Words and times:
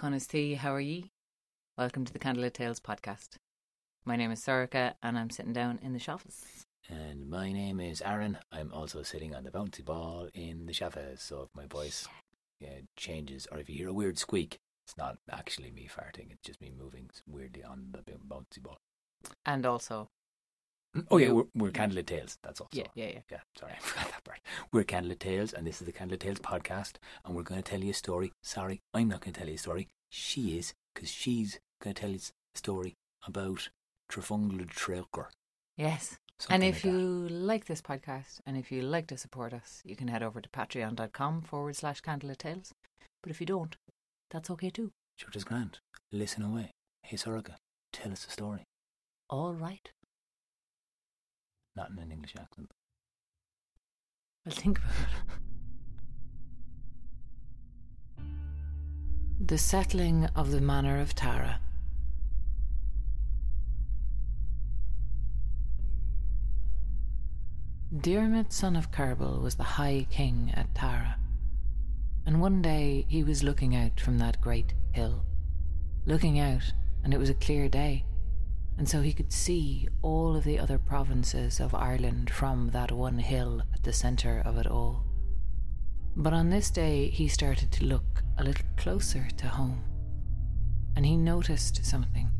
Conas 0.00 0.26
tá, 0.26 0.56
how 0.56 0.72
are 0.72 0.80
ye? 0.80 1.10
Welcome 1.76 2.06
to 2.06 2.12
the 2.14 2.18
Candlelit 2.18 2.54
Tales 2.54 2.80
podcast. 2.80 3.36
My 4.06 4.16
name 4.16 4.30
is 4.30 4.40
Sorika 4.40 4.94
and 5.02 5.18
I'm 5.18 5.28
sitting 5.28 5.52
down 5.52 5.78
in 5.82 5.92
the 5.92 5.98
shafas. 5.98 6.64
And 6.88 7.28
my 7.28 7.52
name 7.52 7.80
is 7.80 8.00
Aaron. 8.00 8.38
I'm 8.50 8.72
also 8.72 9.02
sitting 9.02 9.34
on 9.34 9.44
the 9.44 9.50
bouncy 9.50 9.84
ball 9.84 10.30
in 10.32 10.64
the 10.64 10.72
shafas. 10.72 11.18
So 11.18 11.42
if 11.42 11.48
my 11.54 11.66
voice 11.66 12.08
yeah, 12.60 12.78
changes 12.96 13.46
or 13.52 13.58
if 13.58 13.68
you 13.68 13.76
hear 13.76 13.90
a 13.90 13.92
weird 13.92 14.16
squeak, 14.16 14.56
it's 14.86 14.96
not 14.96 15.18
actually 15.30 15.70
me 15.70 15.86
farting. 15.86 16.32
It's 16.32 16.46
just 16.46 16.62
me 16.62 16.72
moving 16.74 17.10
weirdly 17.28 17.62
on 17.62 17.88
the 17.92 18.00
bouncy 18.26 18.62
ball. 18.62 18.78
And 19.44 19.66
also, 19.66 20.08
Mm, 20.96 21.06
oh 21.10 21.18
yeah, 21.18 21.30
we're, 21.30 21.44
we're 21.54 21.70
Candlelit 21.70 22.06
Tales. 22.06 22.36
That's 22.42 22.60
also 22.60 22.70
yeah, 22.72 22.86
yeah, 22.94 23.06
yeah. 23.06 23.20
yeah. 23.30 23.40
Sorry, 23.56 23.72
I 23.76 23.80
forgot 23.80 24.10
that 24.10 24.24
part. 24.24 24.40
We're 24.72 24.84
Candlelit 24.84 25.20
Tales, 25.20 25.52
and 25.52 25.66
this 25.66 25.80
is 25.80 25.86
the 25.86 25.92
Candlelit 25.92 26.20
Tales 26.20 26.38
podcast, 26.40 26.94
and 27.24 27.34
we're 27.34 27.42
going 27.42 27.62
to 27.62 27.70
tell 27.70 27.82
you 27.82 27.90
a 27.90 27.94
story. 27.94 28.32
Sorry, 28.42 28.80
I'm 28.92 29.08
not 29.08 29.20
going 29.20 29.32
to 29.32 29.40
tell 29.40 29.48
you 29.48 29.54
a 29.54 29.58
story. 29.58 29.88
She 30.10 30.58
is, 30.58 30.74
because 30.94 31.10
she's 31.10 31.60
going 31.82 31.94
to 31.94 32.00
tell 32.00 32.10
you 32.10 32.18
a 32.18 32.58
story 32.58 32.94
about 33.26 33.68
Trefynglyd 34.10 34.70
Treochar. 34.74 35.26
Yes. 35.76 36.18
And 36.48 36.64
if 36.64 36.76
like 36.76 36.82
that. 36.82 36.88
you 36.88 37.28
like 37.28 37.64
this 37.66 37.82
podcast 37.82 38.40
and 38.46 38.56
if 38.56 38.72
you 38.72 38.80
like 38.80 39.06
to 39.08 39.18
support 39.18 39.52
us, 39.52 39.82
you 39.84 39.94
can 39.94 40.08
head 40.08 40.22
over 40.22 40.40
to 40.40 40.48
patreon.com 40.48 41.42
forward 41.42 41.76
slash 41.76 42.00
candlelit 42.00 42.38
tales. 42.38 42.72
But 43.22 43.30
if 43.30 43.40
you 43.40 43.46
don't, 43.46 43.76
that's 44.30 44.50
okay 44.50 44.70
too. 44.70 44.90
Sure, 45.18 45.30
just 45.30 45.46
grand. 45.46 45.78
Listen 46.12 46.42
away. 46.42 46.70
Hey, 47.02 47.18
Sorika, 47.18 47.56
tell 47.92 48.10
us 48.10 48.26
a 48.26 48.30
story. 48.30 48.64
All 49.28 49.52
right. 49.52 49.90
Not 51.76 51.90
in 51.90 51.98
an 51.98 52.10
English 52.12 52.34
accent. 52.38 52.72
I'll 54.46 54.52
think 54.52 54.78
about 54.78 54.90
it. 54.90 55.36
The 59.46 59.58
settling 59.58 60.26
of 60.36 60.50
the 60.50 60.60
manor 60.60 61.00
of 61.00 61.14
Tara. 61.14 61.60
Diarmid, 67.96 68.52
son 68.52 68.76
of 68.76 68.92
Kerbal, 68.92 69.42
was 69.42 69.56
the 69.56 69.62
High 69.64 70.06
King 70.10 70.52
at 70.54 70.74
Tara. 70.74 71.16
And 72.24 72.40
one 72.40 72.62
day 72.62 73.04
he 73.08 73.24
was 73.24 73.42
looking 73.42 73.74
out 73.74 73.98
from 73.98 74.18
that 74.18 74.40
great 74.40 74.74
hill. 74.92 75.24
Looking 76.06 76.38
out, 76.38 76.72
and 77.02 77.12
it 77.12 77.18
was 77.18 77.30
a 77.30 77.34
clear 77.34 77.68
day, 77.68 78.04
and 78.80 78.88
so 78.88 79.02
he 79.02 79.12
could 79.12 79.30
see 79.30 79.86
all 80.00 80.34
of 80.34 80.44
the 80.44 80.58
other 80.58 80.78
provinces 80.78 81.60
of 81.60 81.74
Ireland 81.74 82.30
from 82.30 82.70
that 82.70 82.90
one 82.90 83.18
hill 83.18 83.60
at 83.74 83.82
the 83.82 83.92
centre 83.92 84.40
of 84.42 84.56
it 84.56 84.66
all. 84.66 85.04
But 86.16 86.32
on 86.32 86.48
this 86.48 86.70
day 86.70 87.10
he 87.10 87.28
started 87.28 87.70
to 87.72 87.84
look 87.84 88.22
a 88.38 88.42
little 88.42 88.64
closer 88.78 89.28
to 89.36 89.48
home, 89.48 89.84
and 90.96 91.04
he 91.04 91.14
noticed 91.14 91.84
something. 91.84 92.30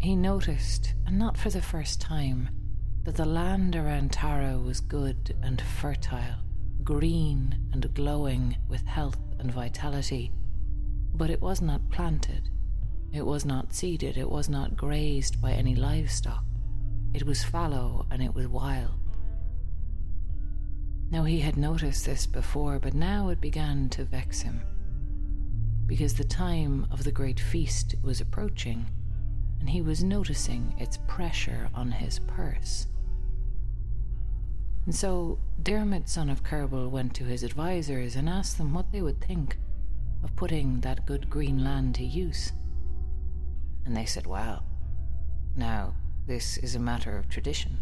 He 0.00 0.14
noticed, 0.14 0.92
and 1.06 1.18
not 1.18 1.38
for 1.38 1.48
the 1.48 1.62
first 1.62 2.02
time, 2.02 2.50
that 3.04 3.16
the 3.16 3.24
land 3.24 3.76
around 3.76 4.12
Tara 4.12 4.58
was 4.58 4.82
good 4.82 5.34
and 5.42 5.62
fertile, 5.62 6.44
green 6.84 7.58
and 7.72 7.94
glowing 7.94 8.58
with 8.68 8.84
health 8.84 9.22
and 9.38 9.50
vitality, 9.50 10.30
but 11.14 11.30
it 11.30 11.40
was 11.40 11.62
not 11.62 11.88
planted, 11.88 12.50
it 13.12 13.26
was 13.26 13.44
not 13.44 13.74
seeded, 13.74 14.16
it 14.16 14.30
was 14.30 14.48
not 14.48 14.76
grazed 14.76 15.40
by 15.40 15.52
any 15.52 15.74
livestock. 15.74 16.44
It 17.12 17.24
was 17.24 17.42
fallow 17.42 18.06
and 18.10 18.22
it 18.22 18.34
was 18.34 18.46
wild. 18.46 18.94
Now 21.10 21.24
he 21.24 21.40
had 21.40 21.56
noticed 21.56 22.06
this 22.06 22.26
before, 22.26 22.78
but 22.78 22.94
now 22.94 23.30
it 23.30 23.40
began 23.40 23.88
to 23.90 24.04
vex 24.04 24.42
him, 24.42 24.62
because 25.86 26.14
the 26.14 26.22
time 26.22 26.86
of 26.92 27.02
the 27.02 27.10
great 27.10 27.40
feast 27.40 27.96
was 28.02 28.20
approaching, 28.20 28.86
and 29.58 29.68
he 29.68 29.82
was 29.82 30.04
noticing 30.04 30.72
its 30.78 30.98
pressure 31.08 31.68
on 31.74 31.90
his 31.90 32.20
purse. 32.20 32.86
And 34.86 34.94
so 34.94 35.40
Dermot, 35.62 36.08
son 36.08 36.30
of 36.30 36.44
Kerbal, 36.44 36.90
went 36.90 37.14
to 37.16 37.24
his 37.24 37.42
advisers 37.42 38.14
and 38.14 38.28
asked 38.28 38.56
them 38.56 38.72
what 38.72 38.92
they 38.92 39.02
would 39.02 39.20
think 39.20 39.58
of 40.22 40.34
putting 40.36 40.80
that 40.80 41.06
good 41.06 41.28
green 41.28 41.64
land 41.64 41.96
to 41.96 42.04
use. 42.04 42.52
And 43.84 43.96
they 43.96 44.04
said, 44.04 44.26
Well, 44.26 44.64
now, 45.56 45.94
this 46.26 46.58
is 46.58 46.74
a 46.74 46.80
matter 46.80 47.16
of 47.16 47.28
tradition. 47.28 47.78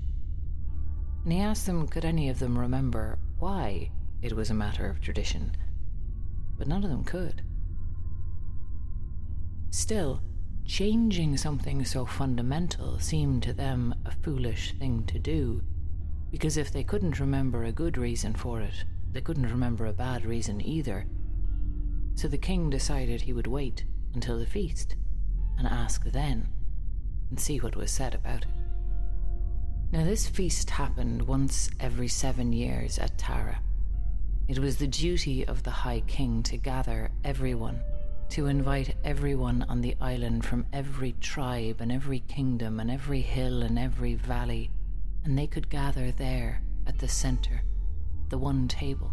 And 1.25 1.33
he 1.33 1.41
asked 1.41 1.67
them, 1.67 1.87
could 1.87 2.05
any 2.05 2.29
of 2.29 2.39
them 2.39 2.59
remember 2.59 3.19
why 3.39 3.91
it 4.23 4.33
was 4.33 4.51
a 4.51 4.55
matter 4.55 4.89
of 4.89 5.01
tradition? 5.01 5.55
But 6.57 6.69
none 6.69 6.83
of 6.83 6.91
them 6.91 7.05
could. 7.05 7.43
Still, 9.71 10.23
changing 10.65 11.37
something 11.37 11.85
so 11.85 12.07
fundamental 12.07 12.99
seemed 12.99 13.43
to 13.43 13.53
them 13.53 13.95
a 14.07 14.13
foolish 14.23 14.73
thing 14.79 15.05
to 15.07 15.19
do, 15.19 15.63
because 16.31 16.57
if 16.57 16.73
they 16.73 16.83
couldn't 16.83 17.21
remember 17.21 17.65
a 17.65 17.73
good 17.73 17.99
reason 17.99 18.35
for 18.35 18.61
it, 18.61 18.85
they 19.13 19.21
couldn't 19.21 19.51
remember 19.51 19.87
a 19.87 19.93
bad 19.93 20.25
reason 20.25 20.61
either. 20.67 21.07
So 22.15 22.29
the 22.29 22.39
king 22.39 22.71
decided 22.71 23.21
he 23.21 23.33
would 23.33 23.47
wait 23.47 23.85
until 24.15 24.39
the 24.39 24.47
feast 24.47 24.97
and 25.59 25.67
ask 25.67 26.05
then 26.05 26.49
and 27.31 27.39
see 27.39 27.59
what 27.59 27.77
was 27.77 27.91
said 27.91 28.15
about 28.15 28.43
it. 28.43 28.49
Now, 29.91 30.05
this 30.05 30.29
feast 30.29 30.71
happened 30.71 31.23
once 31.23 31.71
every 31.81 32.09
seven 32.09 32.53
years 32.53 32.99
at 32.99 33.19
Tara. 33.19 33.61
It 34.47 34.59
was 34.59 34.77
the 34.77 34.87
duty 34.87 35.47
of 35.47 35.63
the 35.63 35.71
High 35.71 36.03
King 36.07 36.43
to 36.45 36.57
gather 36.57 37.11
everyone, 37.25 37.81
to 38.31 38.47
invite 38.47 38.97
everyone 39.05 39.65
on 39.69 39.81
the 39.81 39.97
island 40.01 40.45
from 40.45 40.67
every 40.73 41.13
tribe 41.21 41.81
and 41.81 41.91
every 41.91 42.21
kingdom 42.21 42.81
and 42.81 42.91
every 42.91 43.21
hill 43.21 43.63
and 43.63 43.79
every 43.79 44.15
valley, 44.15 44.71
and 45.25 45.39
they 45.39 45.47
could 45.47 45.71
gather 45.71 46.13
there 46.13 46.63
at 46.87 46.99
the 46.99 47.09
centre, 47.09 47.63
the 48.29 48.39
one 48.39 48.69
table. 48.69 49.13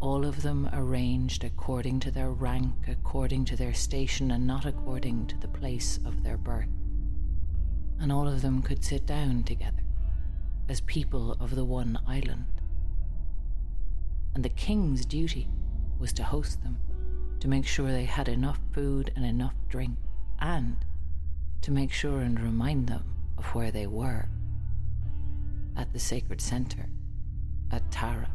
All 0.00 0.24
of 0.24 0.42
them 0.42 0.68
arranged 0.72 1.44
according 1.44 2.00
to 2.00 2.10
their 2.10 2.30
rank, 2.30 2.74
according 2.86 3.44
to 3.46 3.56
their 3.56 3.74
station, 3.74 4.30
and 4.30 4.46
not 4.46 4.64
according 4.64 5.26
to 5.26 5.38
the 5.38 5.48
place 5.48 5.98
of 6.04 6.22
their 6.22 6.36
birth 6.36 6.68
and 8.00 8.12
all 8.12 8.28
of 8.28 8.42
them 8.42 8.62
could 8.62 8.84
sit 8.84 9.06
down 9.06 9.42
together 9.42 9.82
as 10.68 10.80
people 10.82 11.32
of 11.40 11.54
the 11.54 11.64
one 11.64 11.98
island. 12.06 12.46
And 14.34 14.44
the 14.44 14.50
king's 14.50 15.04
duty 15.04 15.48
was 15.98 16.12
to 16.14 16.22
host 16.22 16.62
them, 16.62 16.78
to 17.40 17.48
make 17.48 17.66
sure 17.66 17.90
they 17.90 18.04
had 18.04 18.28
enough 18.28 18.60
food 18.72 19.12
and 19.16 19.24
enough 19.24 19.54
drink, 19.68 19.96
and 20.38 20.76
to 21.62 21.72
make 21.72 21.92
sure 21.92 22.20
and 22.20 22.38
remind 22.38 22.86
them 22.86 23.04
of 23.36 23.46
where 23.46 23.70
they 23.70 23.86
were 23.86 24.28
at 25.76 25.92
the 25.92 25.98
sacred 25.98 26.40
center 26.40 26.88
at 27.72 27.90
Tara. 27.90 28.28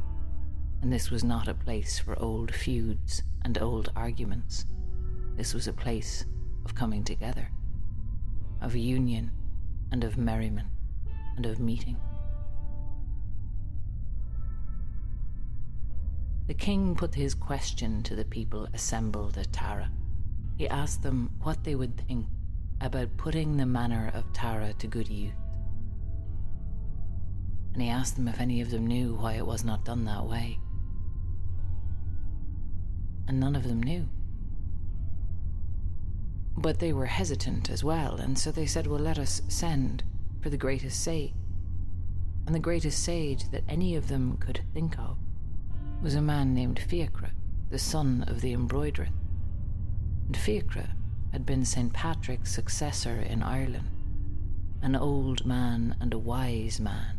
And 0.84 0.92
this 0.92 1.10
was 1.10 1.24
not 1.24 1.48
a 1.48 1.54
place 1.54 1.98
for 1.98 2.20
old 2.20 2.54
feuds 2.54 3.24
and 3.46 3.58
old 3.58 3.90
arguments. 3.96 4.66
This 5.38 5.54
was 5.54 5.66
a 5.66 5.72
place 5.72 6.26
of 6.66 6.76
coming 6.76 7.06
together, 7.06 7.50
of 8.60 8.76
union 8.76 9.32
and 9.94 10.04
of 10.04 10.18
merriment 10.18 10.68
and 11.38 11.46
of 11.46 11.62
meeting. 11.62 11.96
The 16.48 16.54
king 16.54 16.96
put 16.96 17.16
his 17.16 17.34
question 17.34 18.04
to 18.04 18.14
the 18.14 18.26
people 18.26 18.68
assembled 18.74 19.38
at 19.38 19.54
Tara. 19.54 19.90
He 20.58 20.68
asked 20.68 21.02
them 21.02 21.32
what 21.44 21.64
they 21.64 21.76
would 21.76 21.96
think 21.96 22.28
about 22.82 23.16
putting 23.16 23.56
the 23.56 23.66
manor 23.66 24.12
of 24.14 24.34
Tara 24.34 24.74
to 24.74 24.88
good 24.88 25.08
use. 25.08 25.32
And 27.72 27.82
he 27.82 27.88
asked 27.88 28.18
them 28.18 28.28
if 28.28 28.42
any 28.42 28.60
of 28.60 28.70
them 28.70 28.86
knew 28.86 29.16
why 29.16 29.36
it 29.36 29.48
was 29.48 29.64
not 29.64 29.86
done 29.86 30.04
that 30.04 30.26
way. 30.26 30.60
And 33.28 33.40
none 33.40 33.56
of 33.56 33.64
them 33.64 33.82
knew. 33.82 34.10
But 36.58 36.80
they 36.80 36.94
were 36.94 37.08
hesitant 37.08 37.70
as 37.70 37.84
well, 37.84 38.16
and 38.16 38.38
so 38.38 38.52
they 38.52 38.66
said, 38.66 38.88
Well, 38.88 39.00
let 39.00 39.18
us 39.18 39.42
send 39.48 40.04
for 40.42 40.50
the 40.50 40.58
greatest 40.58 41.04
sage. 41.04 41.34
And 42.46 42.54
the 42.54 42.60
greatest 42.60 43.04
sage 43.04 43.50
that 43.52 43.64
any 43.68 43.96
of 43.96 44.08
them 44.08 44.38
could 44.38 44.62
think 44.74 45.00
of 45.00 45.18
was 46.02 46.16
a 46.16 46.22
man 46.22 46.54
named 46.54 46.80
Fiacre, 46.80 47.32
the 47.70 47.80
son 47.80 48.26
of 48.28 48.42
the 48.42 48.54
embroiderer. 48.54 49.08
And 50.28 50.36
Fiacre 50.36 50.90
had 51.32 51.46
been 51.46 51.66
St. 51.66 51.94
Patrick's 51.94 52.52
successor 52.52 53.22
in 53.22 53.42
Ireland, 53.42 53.90
an 54.82 54.96
old 54.96 55.46
man 55.46 55.96
and 56.00 56.14
a 56.14 56.20
wise 56.20 56.80
man. 56.80 57.18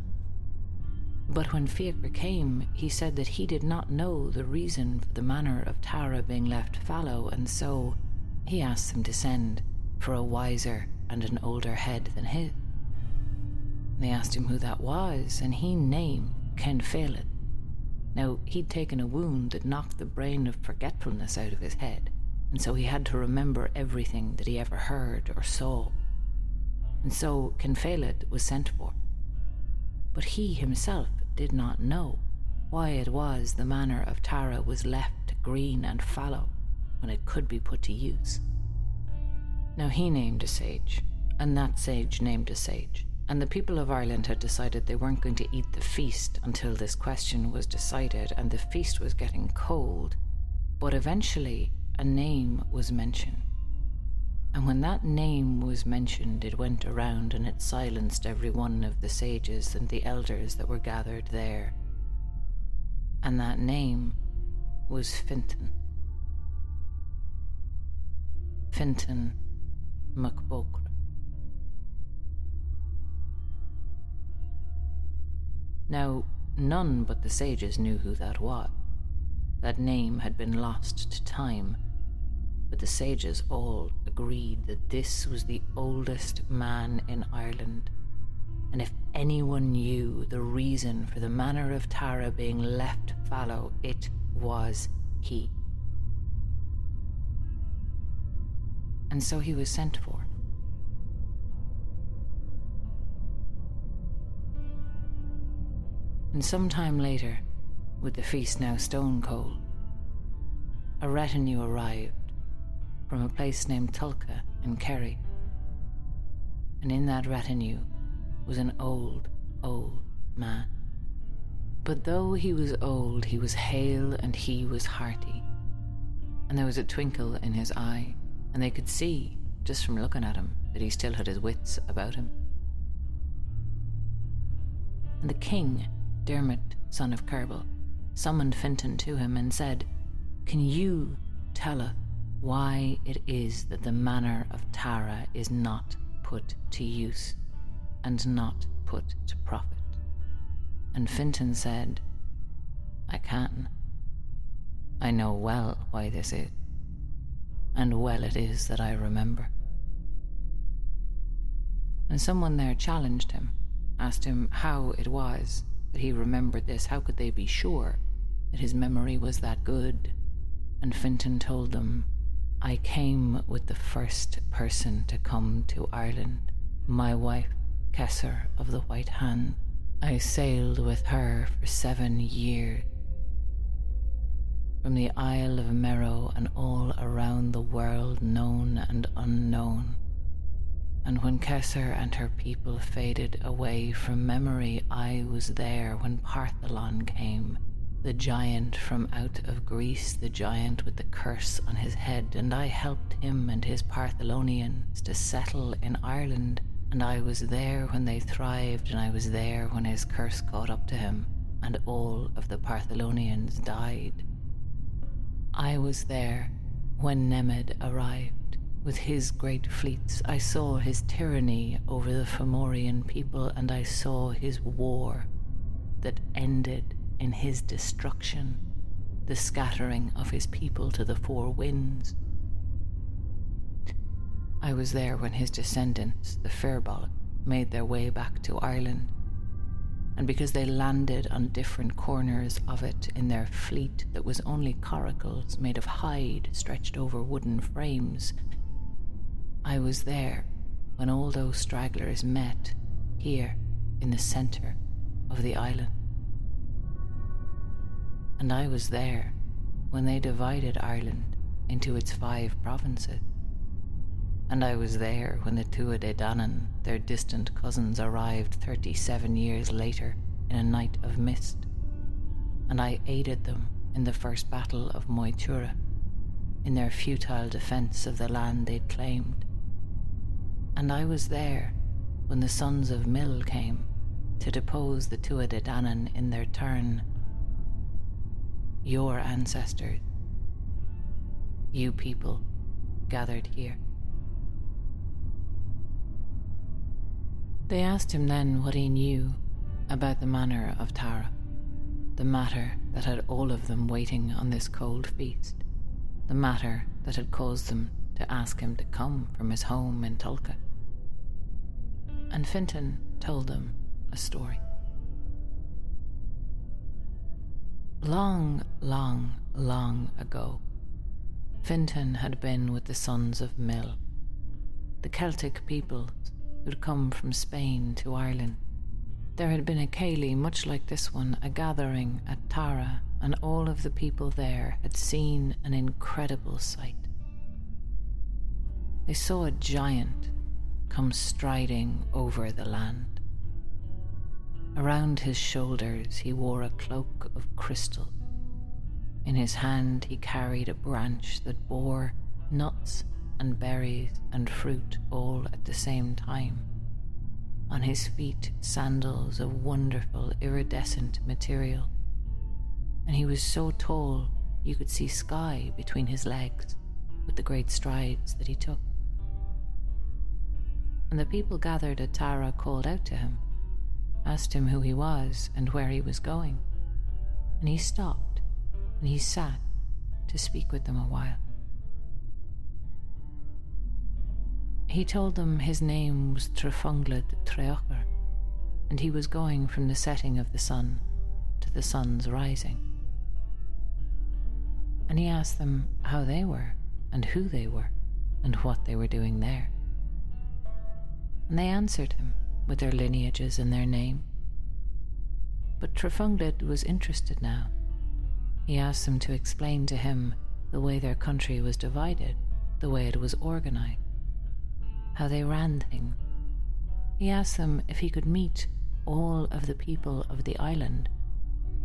But 1.28 1.52
when 1.52 1.66
Fiacre 1.66 2.10
came, 2.10 2.68
he 2.74 2.88
said 2.88 3.16
that 3.16 3.26
he 3.26 3.46
did 3.46 3.62
not 3.62 3.90
know 3.90 4.30
the 4.30 4.44
reason 4.44 5.00
for 5.00 5.12
the 5.14 5.22
manner 5.22 5.62
of 5.66 5.80
Tara 5.80 6.22
being 6.22 6.44
left 6.44 6.76
fallow, 6.76 7.28
and 7.28 7.48
so 7.48 7.96
he 8.46 8.60
asked 8.60 8.92
them 8.92 9.02
to 9.04 9.12
send 9.12 9.62
for 9.98 10.12
a 10.12 10.22
wiser 10.22 10.88
and 11.08 11.24
an 11.24 11.38
older 11.42 11.74
head 11.74 12.10
than 12.14 12.26
his. 12.26 12.50
They 13.98 14.10
asked 14.10 14.36
him 14.36 14.48
who 14.48 14.58
that 14.58 14.80
was, 14.80 15.40
and 15.40 15.54
he 15.54 15.74
named 15.74 16.34
Kinfeilid. 16.56 17.26
Now, 18.14 18.38
he'd 18.44 18.68
taken 18.68 19.00
a 19.00 19.06
wound 19.06 19.52
that 19.52 19.64
knocked 19.64 19.98
the 19.98 20.04
brain 20.04 20.46
of 20.46 20.56
forgetfulness 20.56 21.38
out 21.38 21.52
of 21.52 21.60
his 21.60 21.74
head, 21.74 22.10
and 22.50 22.60
so 22.60 22.74
he 22.74 22.84
had 22.84 23.06
to 23.06 23.18
remember 23.18 23.70
everything 23.74 24.36
that 24.36 24.46
he 24.46 24.58
ever 24.58 24.76
heard 24.76 25.32
or 25.34 25.42
saw. 25.42 25.90
And 27.02 27.12
so 27.12 27.54
Kinfeilid 27.58 28.30
was 28.30 28.42
sent 28.42 28.68
for. 28.68 28.92
But 30.12 30.24
he 30.24 30.54
himself 30.54 31.08
did 31.36 31.52
not 31.52 31.80
know 31.80 32.18
why 32.70 32.90
it 32.90 33.08
was 33.08 33.54
the 33.54 33.64
manor 33.64 34.02
of 34.06 34.22
Tara 34.22 34.60
was 34.60 34.86
left 34.86 35.34
green 35.42 35.84
and 35.84 36.02
fallow 36.02 36.48
when 37.00 37.10
it 37.10 37.24
could 37.26 37.46
be 37.46 37.60
put 37.60 37.82
to 37.82 37.92
use. 37.92 38.40
Now 39.76 39.88
he 39.88 40.10
named 40.10 40.42
a 40.42 40.46
sage, 40.46 41.02
and 41.38 41.56
that 41.56 41.78
sage 41.78 42.22
named 42.22 42.50
a 42.50 42.54
sage, 42.54 43.06
and 43.28 43.40
the 43.40 43.46
people 43.46 43.78
of 43.78 43.90
Ireland 43.90 44.26
had 44.26 44.38
decided 44.38 44.86
they 44.86 44.96
weren't 44.96 45.20
going 45.20 45.34
to 45.36 45.56
eat 45.56 45.66
the 45.72 45.80
feast 45.80 46.40
until 46.44 46.74
this 46.74 46.94
question 46.94 47.50
was 47.50 47.66
decided, 47.66 48.32
and 48.36 48.50
the 48.50 48.58
feast 48.58 49.00
was 49.00 49.14
getting 49.14 49.50
cold. 49.54 50.16
But 50.78 50.94
eventually, 50.94 51.72
a 51.98 52.04
name 52.04 52.64
was 52.70 52.90
mentioned. 52.90 53.42
And 54.54 54.66
when 54.68 54.80
that 54.82 55.04
name 55.04 55.60
was 55.60 55.84
mentioned, 55.84 56.44
it 56.44 56.56
went 56.56 56.86
around 56.86 57.34
and 57.34 57.44
it 57.44 57.60
silenced 57.60 58.24
every 58.24 58.50
one 58.50 58.84
of 58.84 59.00
the 59.00 59.08
sages 59.08 59.74
and 59.74 59.88
the 59.88 60.04
elders 60.04 60.54
that 60.54 60.68
were 60.68 60.78
gathered 60.78 61.26
there. 61.32 61.74
And 63.24 63.40
that 63.40 63.58
name 63.58 64.14
was 64.88 65.16
Fintan. 65.16 65.72
Fintan 68.70 69.32
MacBocra. 70.16 70.86
Now, 75.88 76.24
none 76.56 77.02
but 77.02 77.22
the 77.22 77.30
sages 77.30 77.78
knew 77.78 77.98
who 77.98 78.14
that 78.14 78.40
was. 78.40 78.70
That 79.62 79.78
name 79.78 80.20
had 80.20 80.36
been 80.36 80.52
lost 80.52 81.10
to 81.10 81.24
time, 81.24 81.76
but 82.70 82.78
the 82.78 82.86
sages 82.86 83.42
all 83.48 83.90
agreed 84.14 84.64
that 84.68 84.90
this 84.90 85.26
was 85.26 85.42
the 85.44 85.60
oldest 85.76 86.48
man 86.48 87.02
in 87.08 87.26
Ireland. 87.32 87.90
And 88.72 88.80
if 88.80 88.92
anyone 89.12 89.72
knew 89.72 90.24
the 90.26 90.40
reason 90.40 91.06
for 91.06 91.18
the 91.18 91.28
manor 91.28 91.74
of 91.74 91.88
Tara 91.88 92.30
being 92.30 92.62
left 92.62 93.12
fallow, 93.28 93.72
it 93.82 94.08
was 94.36 94.88
he. 95.20 95.50
And 99.10 99.20
so 99.20 99.40
he 99.40 99.52
was 99.52 99.68
sent 99.68 99.96
for. 99.96 100.24
And 106.32 106.44
some 106.44 106.68
time 106.68 107.00
later, 107.00 107.40
with 108.00 108.14
the 108.14 108.22
feast 108.22 108.60
now 108.60 108.76
stone 108.76 109.20
cold, 109.20 109.58
a 111.00 111.08
retinue 111.08 111.62
arrived 111.62 112.23
from 113.08 113.22
a 113.22 113.28
place 113.28 113.68
named 113.68 113.92
Tulka 113.92 114.42
in 114.64 114.76
Kerry. 114.76 115.18
And 116.82 116.90
in 116.90 117.06
that 117.06 117.26
retinue 117.26 117.80
was 118.46 118.58
an 118.58 118.74
old, 118.78 119.28
old 119.62 120.02
man. 120.36 120.66
But 121.82 122.04
though 122.04 122.32
he 122.32 122.52
was 122.52 122.74
old, 122.80 123.24
he 123.26 123.38
was 123.38 123.54
hale 123.54 124.14
and 124.14 124.34
he 124.34 124.64
was 124.64 124.86
hearty. 124.86 125.42
And 126.48 126.58
there 126.58 126.66
was 126.66 126.78
a 126.78 126.84
twinkle 126.84 127.36
in 127.36 127.52
his 127.52 127.72
eye, 127.72 128.14
and 128.52 128.62
they 128.62 128.70
could 128.70 128.88
see, 128.88 129.38
just 129.64 129.84
from 129.84 129.96
looking 130.00 130.24
at 130.24 130.36
him, 130.36 130.54
that 130.72 130.82
he 130.82 130.90
still 130.90 131.12
had 131.12 131.26
his 131.26 131.40
wits 131.40 131.78
about 131.88 132.14
him. 132.14 132.30
And 135.20 135.30
the 135.30 135.34
king 135.34 135.86
Dermot, 136.24 136.74
son 136.88 137.12
of 137.12 137.26
Kerbal, 137.26 137.64
summoned 138.14 138.54
Fintan 138.54 138.96
to 138.98 139.16
him 139.16 139.36
and 139.36 139.52
said, 139.52 139.84
Can 140.46 140.60
you 140.60 141.16
tell 141.52 141.82
us 141.82 141.92
why 142.44 142.98
it 143.06 143.22
is 143.26 143.64
that 143.64 143.82
the 143.82 143.90
manner 143.90 144.46
of 144.50 144.70
Tara 144.70 145.26
is 145.32 145.50
not 145.50 145.96
put 146.22 146.54
to 146.72 146.84
use 146.84 147.36
and 148.04 148.26
not 148.34 148.66
put 148.84 149.14
to 149.28 149.36
profit? 149.46 149.78
And 150.94 151.08
Fintan 151.08 151.54
said, 151.54 152.02
I 153.08 153.16
can. 153.16 153.70
I 155.00 155.10
know 155.10 155.32
well 155.32 155.88
why 155.90 156.10
this 156.10 156.34
is, 156.34 156.50
and 157.74 158.02
well 158.02 158.22
it 158.22 158.36
is 158.36 158.68
that 158.68 158.80
I 158.80 158.92
remember. 158.92 159.48
And 162.10 162.20
someone 162.20 162.58
there 162.58 162.74
challenged 162.74 163.32
him, 163.32 163.52
asked 163.98 164.24
him 164.24 164.50
how 164.52 164.92
it 164.98 165.08
was 165.08 165.64
that 165.92 166.02
he 166.02 166.12
remembered 166.12 166.66
this. 166.66 166.84
How 166.84 167.00
could 167.00 167.16
they 167.16 167.30
be 167.30 167.46
sure 167.46 167.98
that 168.50 168.60
his 168.60 168.74
memory 168.74 169.16
was 169.16 169.38
that 169.38 169.64
good? 169.64 170.12
And 170.82 170.94
Fintan 170.94 171.38
told 171.38 171.72
them, 171.72 172.04
I 172.64 172.78
came 172.82 173.44
with 173.46 173.66
the 173.66 173.76
first 173.76 174.40
person 174.50 175.04
to 175.08 175.18
come 175.18 175.64
to 175.68 175.88
Ireland, 175.92 176.50
my 176.88 177.14
wife, 177.14 177.50
Cessair 177.92 178.48
of 178.58 178.72
the 178.72 178.80
White 178.80 179.10
Hand. 179.10 179.54
I 180.02 180.18
sailed 180.18 180.78
with 180.78 181.06
her 181.06 181.46
for 181.60 181.66
seven 181.66 182.18
years. 182.18 182.82
From 184.82 184.94
the 184.94 185.12
Isle 185.16 185.60
of 185.60 185.72
Merrow 185.72 186.32
and 186.34 186.48
all 186.56 186.92
around 186.98 187.52
the 187.52 187.60
world, 187.60 188.20
known 188.22 188.84
and 188.88 189.06
unknown 189.16 189.94
and 191.04 191.22
when 191.22 191.38
Cessair 191.38 191.92
and 191.92 192.14
her 192.14 192.30
people 192.38 192.78
faded 192.78 193.38
away 193.44 193.92
from 193.92 194.26
memory, 194.26 194.82
I 194.90 195.26
was 195.28 195.48
there 195.48 195.96
when 196.00 196.18
Partholon 196.18 197.06
came, 197.06 197.58
the 198.04 198.12
giant 198.12 198.76
from 198.76 199.08
out 199.14 199.40
of 199.46 199.64
Greece, 199.64 200.12
the 200.12 200.28
giant 200.28 200.84
with 200.84 200.94
the 200.96 201.04
curse 201.04 201.58
on 201.66 201.74
his 201.74 201.94
head, 201.94 202.36
and 202.36 202.52
I 202.52 202.66
helped 202.66 203.14
him 203.14 203.48
and 203.48 203.64
his 203.64 203.82
Partholonians 203.82 205.00
to 205.04 205.14
settle 205.14 205.74
in 205.82 205.96
Ireland, 206.02 206.60
and 206.90 207.02
I 207.02 207.22
was 207.22 207.40
there 207.40 207.86
when 207.86 208.04
they 208.04 208.20
thrived, 208.20 208.90
and 208.90 209.00
I 209.00 209.08
was 209.08 209.30
there 209.30 209.68
when 209.68 209.86
his 209.86 210.04
curse 210.04 210.42
caught 210.42 210.68
up 210.68 210.86
to 210.88 210.94
him, 210.94 211.24
and 211.62 211.78
all 211.86 212.30
of 212.36 212.46
the 212.48 212.58
Partholonians 212.58 213.64
died. 213.64 214.22
I 215.54 215.78
was 215.78 216.04
there 216.04 216.50
when 216.98 217.30
Nemed 217.30 217.72
arrived 217.80 218.58
with 218.84 218.98
his 218.98 219.30
great 219.30 219.66
fleets. 219.66 220.20
I 220.26 220.36
saw 220.36 220.76
his 220.76 221.04
tyranny 221.08 221.78
over 221.88 222.12
the 222.12 222.26
Fomorian 222.26 223.06
people, 223.06 223.46
and 223.56 223.72
I 223.72 223.82
saw 223.82 224.28
his 224.28 224.60
war 224.60 225.24
that 226.02 226.20
ended 226.34 226.94
in 227.24 227.32
his 227.32 227.62
destruction, 227.62 228.58
the 229.24 229.34
scattering 229.34 230.12
of 230.14 230.30
his 230.30 230.46
people 230.46 230.90
to 230.90 231.06
the 231.06 231.16
four 231.16 231.48
winds. 231.48 232.14
I 234.60 234.74
was 234.74 234.92
there 234.92 235.16
when 235.16 235.32
his 235.32 235.50
descendants, 235.50 236.36
the 236.42 236.50
Firbolg, 236.50 237.08
made 237.46 237.70
their 237.70 237.86
way 237.86 238.10
back 238.10 238.42
to 238.42 238.58
Ireland. 238.58 239.08
And 240.18 240.26
because 240.26 240.52
they 240.52 240.66
landed 240.66 241.26
on 241.30 241.48
different 241.48 241.96
corners 241.96 242.60
of 242.68 242.82
it 242.82 243.08
in 243.16 243.28
their 243.28 243.46
fleet 243.46 244.04
that 244.12 244.26
was 244.26 244.42
only 244.44 244.74
coracles 244.74 245.58
made 245.58 245.78
of 245.78 245.86
hide 245.86 246.50
stretched 246.52 246.98
over 246.98 247.22
wooden 247.22 247.58
frames, 247.58 248.34
I 249.64 249.78
was 249.78 250.02
there 250.02 250.44
when 250.96 251.08
all 251.08 251.30
those 251.30 251.56
stragglers 251.56 252.22
met 252.22 252.74
here 253.16 253.56
in 254.02 254.10
the 254.10 254.18
center 254.18 254.76
of 255.30 255.42
the 255.42 255.56
island. 255.56 255.88
And 258.44 258.52
I 258.52 258.68
was 258.68 258.90
there 258.90 259.32
when 259.88 260.04
they 260.04 260.20
divided 260.20 260.76
Ireland 260.76 261.34
into 261.70 261.96
its 261.96 262.12
five 262.12 262.54
provinces. 262.62 263.20
And 264.50 264.62
I 264.62 264.76
was 264.76 264.98
there 264.98 265.38
when 265.44 265.54
the 265.54 265.64
Tuatha 265.64 266.00
Dé 266.00 266.14
Danann, 266.14 266.66
their 266.82 266.98
distant 266.98 267.54
cousins, 267.54 267.98
arrived 267.98 268.56
37 268.56 269.34
years 269.34 269.72
later 269.72 270.14
in 270.50 270.56
a 270.58 270.62
night 270.62 270.98
of 271.02 271.16
mist. 271.16 271.56
And 272.68 272.82
I 272.82 273.00
aided 273.06 273.44
them 273.44 273.66
in 273.94 274.04
the 274.04 274.12
first 274.12 274.50
battle 274.50 274.90
of 274.90 275.08
Moytura, 275.08 275.74
in 276.66 276.74
their 276.74 276.90
futile 276.90 277.48
defense 277.48 278.06
of 278.06 278.18
the 278.18 278.28
land 278.28 278.66
they'd 278.66 278.90
claimed 278.90 279.46
and 280.76 280.92
I 280.92 281.06
was 281.06 281.28
there 281.28 281.72
when 282.26 282.40
the 282.40 282.48
sons 282.50 282.90
of 282.90 283.06
Míl 283.06 283.46
came 283.46 283.86
to 284.40 284.50
depose 284.50 285.06
the 285.06 285.16
Tuatha 285.16 285.48
Dé 285.48 285.62
Danann 285.62 286.14
in 286.14 286.28
their 286.28 286.44
turn. 286.44 287.00
Your 288.84 289.18
ancestors, 289.18 290.00
you 291.72 291.90
people, 291.90 292.40
gathered 293.08 293.48
here. 293.54 293.78
They 297.68 297.80
asked 297.80 298.12
him 298.12 298.28
then 298.28 298.62
what 298.62 298.74
he 298.74 298.88
knew 298.88 299.34
about 299.88 300.20
the 300.20 300.26
manner 300.26 300.76
of 300.78 300.92
Tara, 300.92 301.30
the 302.16 302.24
matter 302.24 302.72
that 302.92 303.04
had 303.04 303.24
all 303.26 303.50
of 303.50 303.66
them 303.66 303.88
waiting 303.88 304.32
on 304.32 304.50
this 304.50 304.68
cold 304.68 305.06
feast, 305.06 305.56
the 306.28 306.34
matter 306.34 306.84
that 307.04 307.16
had 307.16 307.30
caused 307.30 307.68
them 307.68 307.90
to 308.16 308.30
ask 308.30 308.60
him 308.60 308.76
to 308.76 308.84
come 308.84 309.28
from 309.36 309.50
his 309.50 309.62
home 309.62 310.04
in 310.04 310.16
Tulka 310.16 310.56
and 312.34 312.46
Fintan 312.48 312.98
told 313.20 313.46
them 313.46 313.72
a 314.12 314.16
story. 314.16 314.58
Long, 318.04 318.62
long, 318.82 319.32
long 319.54 320.10
ago, 320.18 320.60
Fintan 321.62 322.16
had 322.16 322.38
been 322.38 322.70
with 322.70 322.84
the 322.84 322.94
sons 322.94 323.40
of 323.40 323.56
Míl, 323.56 323.94
the 325.00 325.08
Celtic 325.08 325.64
peoples 325.64 326.10
who'd 326.64 326.82
come 326.82 327.10
from 327.10 327.32
Spain 327.32 327.94
to 327.94 328.14
Ireland. 328.14 328.56
There 329.36 329.48
had 329.48 329.64
been 329.64 329.78
a 329.78 329.86
céilí 329.86 330.36
much 330.36 330.66
like 330.66 330.84
this 330.84 331.14
one, 331.14 331.38
a 331.40 331.48
gathering 331.48 332.20
at 332.28 332.50
Tara, 332.50 333.00
and 333.22 333.36
all 333.40 333.70
of 333.70 333.82
the 333.82 333.90
people 333.90 334.28
there 334.28 334.76
had 334.82 334.98
seen 334.98 335.56
an 335.64 335.72
incredible 335.72 336.58
sight. 336.58 337.08
They 339.06 339.14
saw 339.14 339.44
a 339.44 339.50
giant 339.50 340.28
come 340.90 341.10
striding 341.10 342.04
over 342.12 342.52
the 342.52 342.66
land. 342.66 343.13
Around 344.76 345.20
his 345.20 345.36
shoulders 345.36 346.16
he 346.16 346.32
wore 346.32 346.62
a 346.62 346.70
cloak 346.70 347.30
of 347.36 347.54
crystal. 347.54 348.08
In 349.24 349.36
his 349.36 349.54
hand 349.54 350.04
he 350.04 350.16
carried 350.16 350.68
a 350.68 350.74
branch 350.74 351.42
that 351.44 351.68
bore 351.68 352.12
nuts 352.50 353.04
and 353.38 353.58
berries 353.58 354.10
and 354.32 354.50
fruit 354.50 354.98
all 355.10 355.46
at 355.52 355.64
the 355.64 355.74
same 355.74 356.14
time. 356.16 356.58
On 357.70 357.82
his 357.82 358.08
feet, 358.08 358.50
sandals 358.60 359.40
of 359.40 359.64
wonderful 359.64 360.32
iridescent 360.40 361.20
material. 361.26 361.88
And 363.06 363.14
he 363.14 363.26
was 363.26 363.42
so 363.42 363.70
tall 363.72 364.28
you 364.64 364.74
could 364.74 364.90
see 364.90 365.08
sky 365.08 365.72
between 365.76 366.06
his 366.06 366.26
legs 366.26 366.76
with 367.26 367.36
the 367.36 367.42
great 367.42 367.70
strides 367.70 368.34
that 368.34 368.48
he 368.48 368.54
took. 368.54 368.78
And 371.10 371.18
the 371.18 371.26
people 371.26 371.58
gathered 371.58 372.00
at 372.00 372.12
Tara 372.12 372.52
called 372.56 372.86
out 372.86 373.04
to 373.06 373.16
him, 373.16 373.38
asked 374.24 374.52
him 374.52 374.68
who 374.68 374.80
he 374.80 374.94
was 374.94 375.50
and 375.56 375.68
where 375.70 375.88
he 375.88 376.00
was 376.00 376.18
going. 376.18 376.58
And 377.60 377.68
he 377.68 377.78
stopped 377.78 378.40
and 379.00 379.08
he 379.08 379.18
sat 379.18 379.60
to 380.28 380.38
speak 380.38 380.72
with 380.72 380.84
them 380.84 380.96
a 380.96 381.08
while. 381.08 381.36
He 384.88 385.04
told 385.04 385.34
them 385.34 385.58
his 385.58 385.82
name 385.82 386.34
was 386.34 386.48
Trefynglyd 386.48 387.24
Treochar, 387.44 388.04
and 388.90 389.00
he 389.00 389.10
was 389.10 389.26
going 389.26 389.66
from 389.66 389.88
the 389.88 389.94
setting 389.94 390.38
of 390.38 390.52
the 390.52 390.58
sun 390.58 391.00
to 391.60 391.72
the 391.72 391.82
sun's 391.82 392.30
rising. 392.30 392.78
And 395.08 395.18
he 395.18 395.26
asked 395.26 395.58
them 395.58 395.88
how 396.02 396.24
they 396.24 396.44
were, 396.44 396.76
and 397.12 397.24
who 397.24 397.48
they 397.48 397.66
were, 397.66 397.90
and 398.44 398.54
what 398.56 398.84
they 398.84 398.94
were 398.94 399.06
doing 399.06 399.40
there. 399.40 399.70
And 401.48 401.58
they 401.58 401.66
answered 401.66 402.12
him 402.12 402.34
with 402.66 402.78
their 402.78 402.92
lineages 402.92 403.58
and 403.58 403.72
their 403.72 403.86
name. 403.86 404.24
But 405.80 405.94
Trefynglyd 405.94 406.62
was 406.62 406.84
interested 406.84 407.42
now. 407.42 407.66
He 408.66 408.78
asked 408.78 409.04
them 409.04 409.18
to 409.20 409.32
explain 409.32 409.86
to 409.86 409.96
him 409.96 410.34
the 410.70 410.80
way 410.80 410.98
their 410.98 411.14
country 411.14 411.60
was 411.60 411.76
divided, 411.76 412.36
the 412.80 412.90
way 412.90 413.06
it 413.06 413.16
was 413.16 413.34
organized 413.34 413.98
how 415.14 415.28
they 415.28 415.44
ran 415.44 415.80
things. 415.80 416.14
He 417.18 417.30
asked 417.30 417.56
them 417.56 417.82
if 417.88 417.98
he 417.98 418.10
could 418.10 418.26
meet 418.26 418.66
all 419.06 419.44
of 419.50 419.66
the 419.66 419.74
people 419.74 420.26
of 420.28 420.44
the 420.44 420.58
island, 420.58 421.08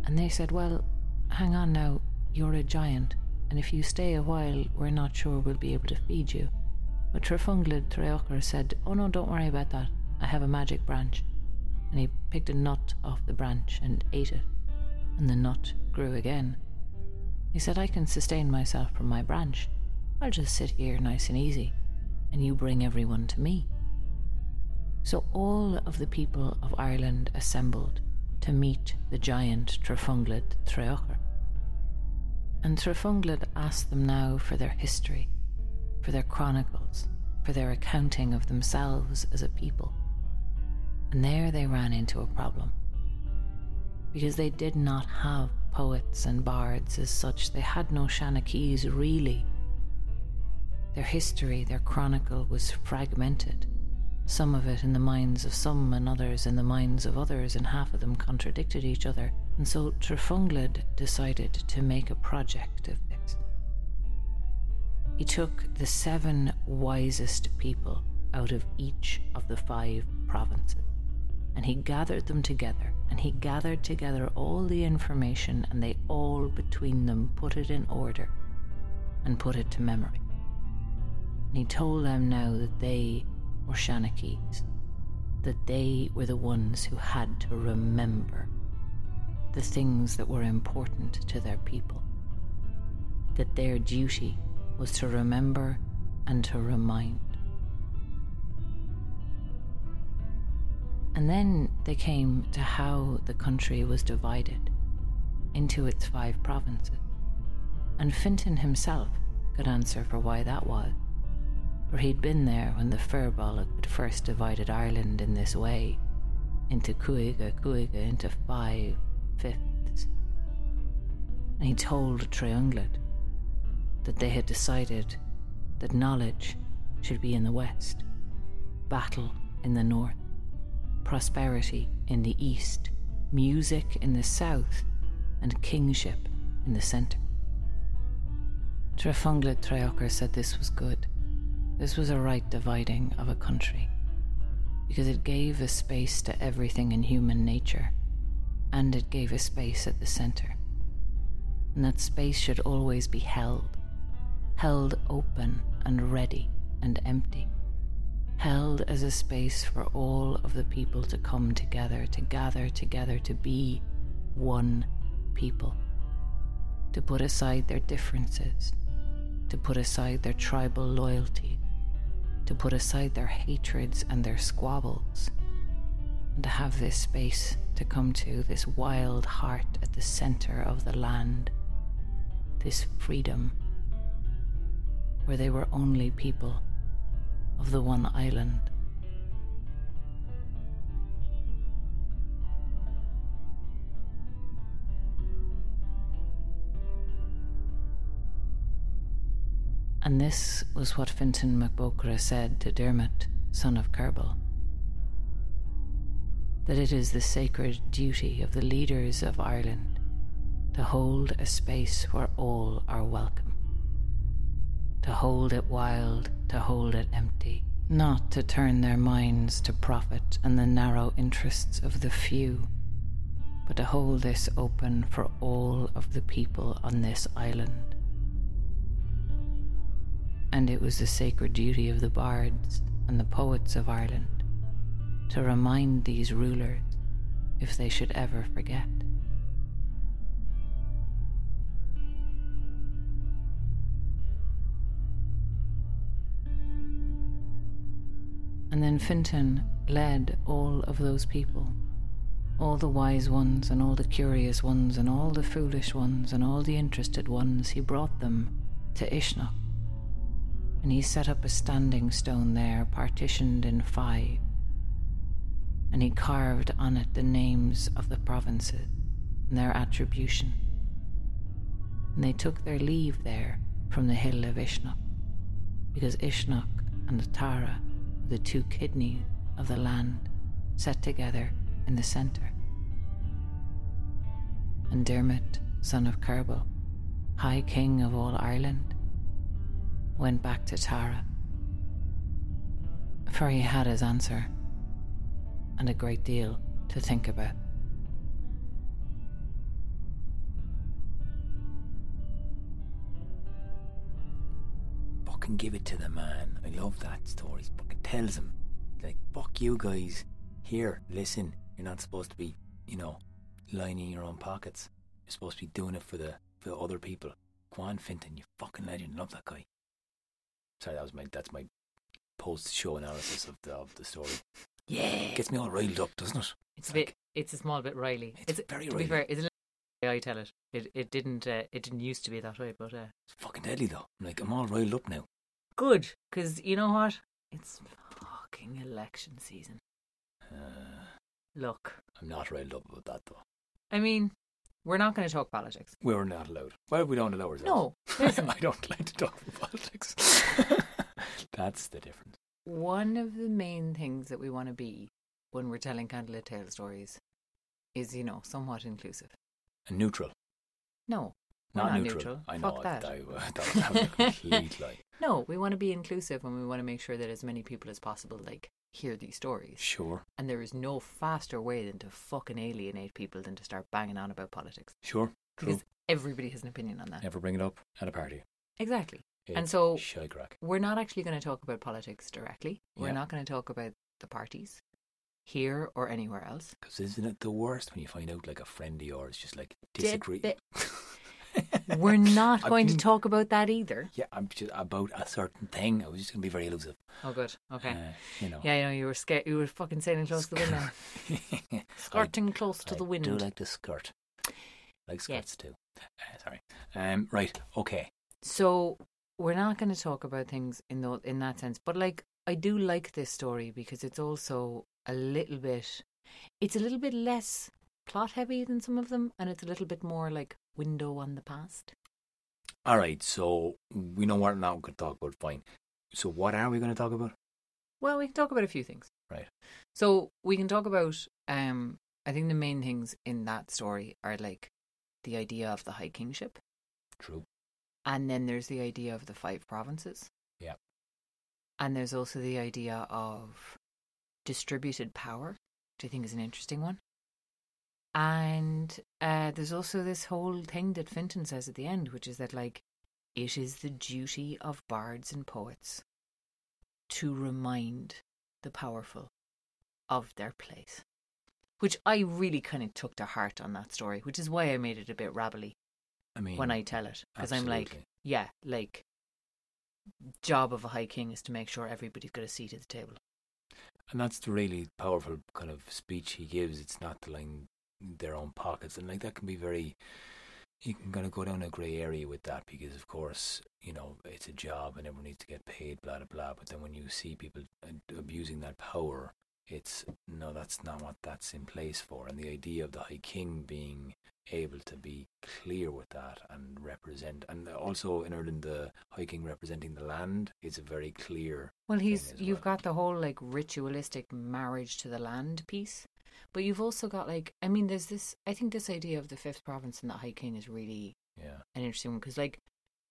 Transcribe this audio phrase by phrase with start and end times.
[0.04, 0.84] and they said, Well,
[1.28, 2.00] hang on now,
[2.34, 3.14] you're a giant,
[3.48, 6.48] and if you stay a while, we're not sure we'll be able to feed you.
[7.12, 9.88] But Trefynglyd Treochar said, Oh no, don't worry about that.
[10.20, 11.24] I have a magic branch.
[11.90, 14.42] And he picked a nut off the branch and ate it,
[15.18, 16.56] and the nut grew again.
[17.52, 19.68] He said, I can sustain myself from my branch.
[20.22, 21.72] I'll just sit here nice and easy
[22.32, 23.66] and you bring everyone to me.
[25.02, 28.00] So all of the people of Ireland assembled
[28.42, 31.16] to meet the giant Trefynglyd Treochar.
[32.62, 35.28] And Trefynglyd asked them now for their history,
[36.02, 37.08] for their chronicles,
[37.44, 39.92] for their accounting of themselves as a people.
[41.12, 42.72] And there they ran into a problem.
[44.12, 49.44] Because they did not have poets and bards as such, they had no Shanachies really
[50.94, 53.66] their history, their chronicle was fragmented,
[54.26, 57.54] some of it in the minds of some and others in the minds of others,
[57.54, 59.32] and half of them contradicted each other.
[59.58, 63.36] And so Trefynglyd decided to make a project of this.
[65.16, 68.02] He took the seven wisest people
[68.34, 70.89] out of each of the five provinces
[71.56, 76.48] and he gathered them together and he gathered together all the information and they all
[76.48, 78.28] between them put it in order
[79.24, 80.20] and put it to memory
[81.50, 83.24] and he told them now that they
[83.66, 84.62] were Shanachies,
[85.42, 88.46] that they were the ones who had to remember
[89.52, 92.00] the things that were important to their people,
[93.34, 94.38] that their duty
[94.78, 95.76] was to remember
[96.28, 97.18] and to remind.
[101.14, 104.70] And then they came to how the country was divided
[105.54, 106.96] into its five provinces.
[107.98, 109.08] And Fintan himself
[109.56, 110.92] could answer for why that was
[111.90, 115.98] for he'd been there when the Firbolg had first divided Ireland in this way,
[116.70, 118.94] into cúige, cúige, into five
[119.38, 120.06] fifths.
[121.58, 122.98] And he told Trefynglyd
[124.04, 125.16] that they had decided
[125.80, 126.56] that knowledge
[127.00, 128.04] should be in the west,
[128.88, 129.32] battle
[129.64, 130.14] in the north,
[131.04, 132.90] prosperity in the east,
[133.32, 134.84] music in the south,
[135.42, 136.28] and kingship
[136.66, 137.18] in the centre.
[138.96, 141.06] Trefynglyd Treochar said this was good
[141.80, 143.88] this was a right dividing of a country,
[144.86, 147.90] because it gave a space to everything in human nature,
[148.74, 150.54] and it gave a space at the center.
[151.74, 153.78] And that space should always be held,
[154.56, 156.50] held open and ready
[156.82, 157.48] and empty,
[158.40, 163.18] held as a space for all of the people to come together, to gather together,
[163.18, 163.82] to be
[164.34, 164.82] one
[165.34, 165.74] people,
[166.90, 168.72] to put aside their differences,
[169.50, 171.58] to put aside their tribal loyalty,
[172.46, 175.30] to put aside their hatreds and their squabbles,
[176.34, 180.86] and to have this space to come to, this wild heart at the center of
[180.86, 181.50] the land,
[182.64, 183.52] this freedom,
[185.26, 186.62] where they were only people
[187.60, 188.58] of the one island.
[200.02, 204.36] And this was what Fintan MacBocra said to Dermot, son of Kerbal.
[206.64, 210.00] That it is the sacred duty of the leaders of Ireland
[210.74, 213.49] to hold a space where all are welcome.
[215.02, 220.38] To hold it wild, to hold it empty, not to turn their minds to profit
[220.44, 222.68] and the narrow interests of the few,
[223.66, 227.94] but to hold this open for all of the people on this island.
[230.52, 234.44] And it was the sacred duty of the bards and the poets of Ireland
[235.30, 236.80] to remind these rulers
[237.60, 238.88] if they should ever forget.
[248.72, 251.72] And then Fintan led all of those people,
[252.58, 256.44] all the wise ones and all the curious ones and all the foolish ones and
[256.44, 258.56] all the interested ones, he brought them
[258.94, 259.48] to Uisneach.
[260.82, 264.38] And he set up a standing stone there, partitioned in five.
[265.92, 268.86] And he carved on it the names of the provinces
[269.48, 270.52] and their attribution.
[272.14, 273.58] And they took their leave there
[273.90, 274.96] from the hill of Uisneach,
[275.92, 276.68] because Uisneach
[277.08, 277.80] and the Tara
[278.30, 279.18] the two kidneys
[279.58, 280.28] of the land
[280.76, 281.52] set together
[281.88, 282.52] in the centre.
[284.92, 286.64] And Dermot, son of Kerbal,
[287.36, 288.94] High King of all Ireland,
[290.16, 291.24] went back to Tara.
[293.32, 294.46] For he had his answer,
[295.78, 296.60] and a great deal
[296.90, 297.59] to think about.
[305.40, 306.58] Fucking give it to the man.
[306.66, 307.62] I love that story.
[307.78, 308.52] Fucking tells him,
[309.02, 310.26] like, fuck you guys.
[310.62, 311.54] Here, listen.
[311.78, 312.56] You're not supposed to be,
[312.86, 313.16] you know,
[313.72, 314.90] lining your own pockets.
[315.24, 317.32] You're supposed to be doing it for the for other people.
[317.70, 319.16] Quan Fintan, you fucking legend.
[319.16, 319.64] Love that guy.
[320.82, 321.64] Sorry, that was my that's my
[322.38, 324.28] post show analysis of the of the story.
[324.86, 325.32] Yeah.
[325.34, 326.54] Gets me all riled up, doesn't it?
[326.76, 327.14] It's a bit.
[327.34, 328.34] It's a small bit Riley.
[328.46, 329.04] It's very to Riley.
[329.04, 329.26] be fair.
[329.26, 329.49] It's a
[330.02, 330.50] I tell it.
[330.72, 333.62] It it didn't uh, it didn't used to be that way, but uh, It's fucking
[333.64, 334.06] deadly though.
[334.20, 335.24] I'm like, I'm all riled up now.
[335.76, 337.18] good because you know what?
[337.52, 337.80] It's
[338.18, 339.78] fucking election season.
[340.50, 341.04] Uh,
[341.56, 343.42] Look, I'm not riled up about that though.
[343.90, 344.30] I mean,
[344.84, 345.92] we're not going to talk politics.
[346.02, 346.72] We're not allowed.
[346.90, 347.64] Well, we don't allow ourselves.
[347.64, 348.48] No, listen.
[348.56, 350.14] I don't like to talk about politics.
[351.52, 352.36] That's the difference.
[352.64, 355.08] One of the main things that we want to be
[355.50, 357.18] when we're telling candlelit tale stories
[357.94, 359.30] is, you know, somewhat inclusive.
[359.90, 360.30] And neutral,
[361.08, 361.34] No,
[361.74, 362.14] not, not neutral.
[362.16, 362.40] neutral.
[362.48, 363.02] I know Fuck that.
[363.02, 363.10] that.
[363.10, 364.98] I, that, that was a complete lie.
[365.20, 367.62] no, we want to be inclusive and we want to make sure that as many
[367.62, 369.78] people as possible like hear these stories.
[369.78, 373.86] Sure, And there is no faster way than to fucking alienate people than to start
[373.92, 375.68] banging on about politics sure, true.
[375.68, 377.22] because everybody has an opinion on that.
[377.22, 378.42] Never bring it up at a party.
[378.78, 379.20] Exactly.
[379.54, 380.56] And so- shy crack.
[380.60, 382.80] We're not actually going to talk about politics directly.
[382.96, 383.14] We're Yeah.
[383.14, 384.80] not going to talk about the parties
[385.44, 386.74] here or anywhere else.
[386.80, 389.56] Because isn't it the worst when you find out like a friend of yours just
[389.56, 390.42] like disagree?
[391.98, 394.10] We're not going to talk about that either.
[394.14, 396.04] Yeah, I'm just about a certain thing.
[396.04, 396.96] I was just gonna be very elusive.
[397.24, 397.54] Oh, good.
[397.72, 397.90] Okay.
[397.90, 398.60] Uh, you know.
[398.62, 399.44] yeah, I know you were scared.
[399.46, 401.84] You were fucking sailing close to the window.
[401.96, 403.24] Skirting close to I the wind.
[403.24, 404.12] do like the skirt.
[405.08, 405.74] Like skirts too.
[405.98, 406.60] Uh, sorry.
[406.94, 407.28] Um.
[407.32, 407.60] Right.
[407.76, 408.10] Okay.
[408.42, 408.96] So
[409.38, 412.54] we're not going to talk about things in the, in that sense, but like I
[412.54, 416.02] do like this story because it's also a little bit,
[416.60, 417.70] it's a little bit less
[418.06, 421.34] plot heavy than some of them, and it's a little bit more like window on
[421.34, 421.94] the past.
[422.86, 423.22] All right.
[423.22, 425.34] So we know what not going to talk about.
[425.40, 425.62] Fine.
[426.14, 427.32] So what are we going to talk about?
[428.00, 429.08] Well, we can talk about a few things.
[429.30, 429.46] Right.
[429.94, 431.16] So we can talk about.
[431.48, 434.70] Um, I think the main things in that story are like
[435.24, 436.58] the idea of the High Kingship,
[437.18, 437.44] True.
[438.04, 440.28] and then there's the idea of the five provinces.
[440.60, 440.74] Yeah.
[441.78, 443.78] And there's also the idea of
[444.50, 445.50] distributed power,
[445.96, 446.98] which I think is an interesting one.
[448.16, 452.38] And uh, there's also this whole thing that Fintan says at the end, which is
[452.38, 452.82] that, like,
[453.36, 456.02] it is the duty of bards and poets
[457.10, 458.16] to remind
[458.64, 459.28] the powerful
[460.08, 461.04] of their place.
[461.78, 464.78] Which I really kind of took to heart on that story, which is why I
[464.78, 465.76] made it a bit rabbly
[466.34, 467.22] I mean, when I tell it.
[467.36, 469.04] Because I'm like, yeah, like,
[470.42, 472.86] job of a high king is to make sure everybody's got a seat at the
[472.86, 473.14] table.
[474.10, 476.80] And that's the really powerful kind of speech he gives.
[476.80, 477.68] It's not line
[478.00, 479.96] their own pockets, and like that can be very.
[480.82, 483.92] You can kind of go down a grey area with that because, of course, you
[483.92, 486.54] know it's a job and everyone needs to get paid, blah blah blah.
[486.58, 487.62] But then when you see people
[488.16, 489.34] abusing that power,
[489.68, 492.26] it's no, that's not what that's in place for.
[492.26, 494.14] And the idea of the High King being
[494.52, 497.44] able to be clear with that and represent.
[497.48, 501.72] And also in Ireland, the High King representing the land is a very clear.
[501.88, 502.74] Well, he's you've well.
[502.76, 506.06] got the whole like ritualistic marriage to the land piece,
[506.52, 508.34] but you've also got like I mean, there's this.
[508.46, 511.62] I think this idea of the fifth province and the High King is really Yeah,
[511.74, 512.58] an interesting one because like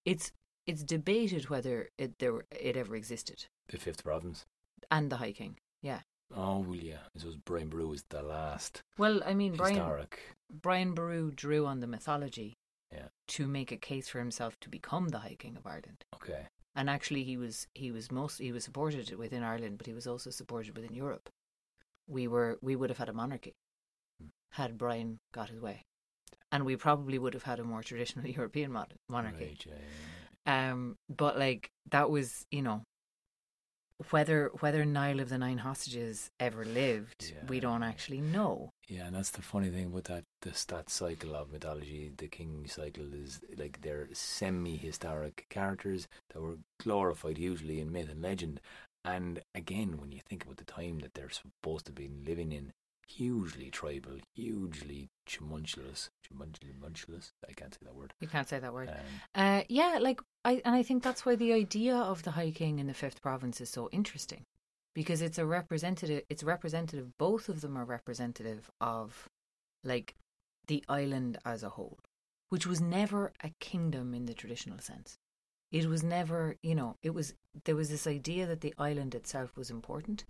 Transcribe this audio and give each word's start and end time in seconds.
it's 0.06 0.32
it's 0.66 0.84
debated 0.84 1.50
whether 1.50 1.90
it 1.98 2.20
there 2.20 2.44
it 2.52 2.78
ever 2.78 2.96
existed 2.96 3.46
the 3.70 3.78
fifth 3.78 4.04
province. 4.04 4.46
and 4.92 5.10
the 5.12 5.18
High 5.18 5.32
King. 5.34 5.58
Yeah. 5.82 6.02
Oh, 6.36 6.60
well, 6.60 6.76
yeah. 6.76 7.00
I 7.16 7.20
suppose 7.20 7.38
Brian 7.38 7.70
Boru 7.70 7.88
was 7.88 8.04
the 8.10 8.22
last 8.22 8.84
Well, 8.98 9.22
I 9.26 9.34
mean, 9.34 9.56
Brian 9.56 9.76
historic. 9.76 10.20
Brian 10.52 10.94
Boru 10.94 11.32
drew 11.32 11.66
on 11.66 11.80
the 11.80 11.88
mythology 11.88 12.54
Yeah. 12.92 13.08
to 13.30 13.48
make 13.48 13.72
a 13.72 13.78
case 13.78 14.08
for 14.10 14.20
himself 14.20 14.60
to 14.62 14.70
become 14.70 15.10
the 15.10 15.20
High 15.20 15.36
King 15.40 15.58
of 15.58 15.66
Ireland. 15.66 16.04
Okay. 16.16 16.48
And 16.76 16.90
actually, 16.90 17.24
he 17.24 17.36
was 17.36 17.68
he 17.74 17.92
was 17.92 18.12
most 18.12 18.38
he 18.38 18.52
was 18.52 18.64
supported 18.64 19.12
within 19.18 19.44
Ireland, 19.44 19.78
but 19.78 19.88
he 19.88 19.94
was 19.94 20.08
also 20.08 20.30
supported 20.30 20.76
within 20.76 20.94
Europe. 20.94 21.30
We 22.08 22.28
were 22.28 22.58
we 22.62 22.76
would 22.76 22.90
have 22.90 23.00
had 23.00 23.10
a 23.10 23.14
monarchy 23.14 23.54
Hmm. 24.22 24.28
had 24.52 24.78
Brian 24.78 25.18
got 25.34 25.50
his 25.50 25.60
way, 25.60 25.82
and 26.52 26.66
we 26.66 26.76
probably 26.76 27.18
would 27.18 27.34
have 27.34 27.44
had 27.44 27.60
a 27.60 27.64
more 27.64 27.82
traditional 27.84 28.26
European 28.40 28.72
mon- 28.72 28.88
monarchy. 29.10 29.46
Right, 29.46 29.66
yeah, 29.66 29.74
yeah, 30.46 30.72
Um, 30.72 30.96
but 31.10 31.38
like 31.40 31.70
that 31.92 32.10
was 32.10 32.46
you 32.52 32.62
know 32.62 32.84
whether 34.12 34.50
whether 34.62 34.86
Niall 34.86 35.20
of 35.20 35.30
the 35.30 35.38
Nine 35.38 35.58
Hostages 35.58 36.32
ever 36.40 36.64
lived, 36.64 37.34
we 37.48 37.60
don't 37.60 37.84
actually 37.84 38.22
know. 38.22 38.72
yeah. 38.88 38.98
Yeah, 39.00 39.06
and 39.08 39.16
that's 39.16 39.32
the 39.32 39.42
funny 39.42 39.70
thing 39.70 39.88
about 39.88 40.06
that 40.06 40.24
this 40.42 40.64
that 40.66 40.90
cycle 40.90 41.36
of 41.36 41.52
mythology, 41.52 42.12
the 42.16 42.28
king 42.28 42.66
cycle 42.68 43.14
is 43.14 43.42
like 43.58 43.82
they're 43.82 44.08
semi 44.14 44.78
historic 44.78 45.46
characters 45.50 46.08
that 46.34 46.42
were 46.42 46.58
glorified 46.82 47.38
usually 47.38 47.80
in 47.82 47.92
myth 47.92 48.10
and 48.10 48.22
legend. 48.22 48.62
And 49.06 49.42
again, 49.54 49.98
when 50.00 50.12
you 50.12 50.20
think 50.28 50.44
about 50.44 50.58
the 50.58 50.66
time 50.66 51.00
that 51.00 51.14
they're 51.14 51.30
supposed 51.30 51.86
to 51.88 51.92
be 51.92 52.10
living 52.26 52.52
in, 52.52 52.72
hugely 53.10 53.70
tribal, 53.70 54.18
hugely 54.36 55.10
tumultuous, 55.26 56.10
tumultuous. 56.24 57.32
I 57.50 57.54
can't 57.54 57.74
say 57.74 57.80
that 57.84 57.96
word. 57.96 58.14
You 58.22 58.28
can't 58.28 58.48
say 58.48 58.60
that 58.60 58.74
word. 58.74 58.90
Um, 58.90 58.96
Uh, 59.36 59.64
yeah, 59.68 59.98
like 60.00 60.22
I 60.46 60.62
and 60.64 60.76
I 60.76 60.84
think 60.84 61.04
that's 61.04 61.26
why 61.26 61.36
the 61.36 61.54
idea 61.54 61.96
of 61.96 62.24
the 62.24 62.32
High 62.32 62.52
King 62.52 62.80
in 62.80 62.88
the 62.88 62.94
Fifth 62.94 63.22
Province 63.22 63.60
is 63.60 63.70
so 63.70 63.90
interesting, 63.92 64.44
because 64.94 65.22
it's 65.22 65.38
a 65.38 65.46
representative. 65.46 66.24
It's 66.30 66.44
representative. 66.44 67.18
Both 67.18 67.50
of 67.50 67.62
them 67.62 67.78
are 67.78 67.86
representative 67.86 68.70
of, 68.80 69.28
like, 69.84 70.16
the 70.68 70.84
island 70.88 71.40
as 71.44 71.64
a 71.64 71.70
whole, 71.70 71.98
which 72.50 72.68
was 72.68 72.80
never 72.80 73.32
a 73.44 73.52
kingdom 73.60 74.14
in 74.14 74.28
the 74.28 74.34
traditional 74.36 74.80
sense. 74.80 75.18
It 75.72 75.88
was 75.88 76.04
never, 76.04 76.56
you 76.64 76.76
know, 76.76 76.96
it 77.04 77.14
was 77.14 77.34
there 77.66 77.76
was 77.76 77.90
this 77.90 78.08
idea 78.08 78.46
that 78.48 78.62
the 78.62 78.74
island 78.78 79.14
itself 79.16 79.58
was 79.58 79.70
important, 79.70 80.26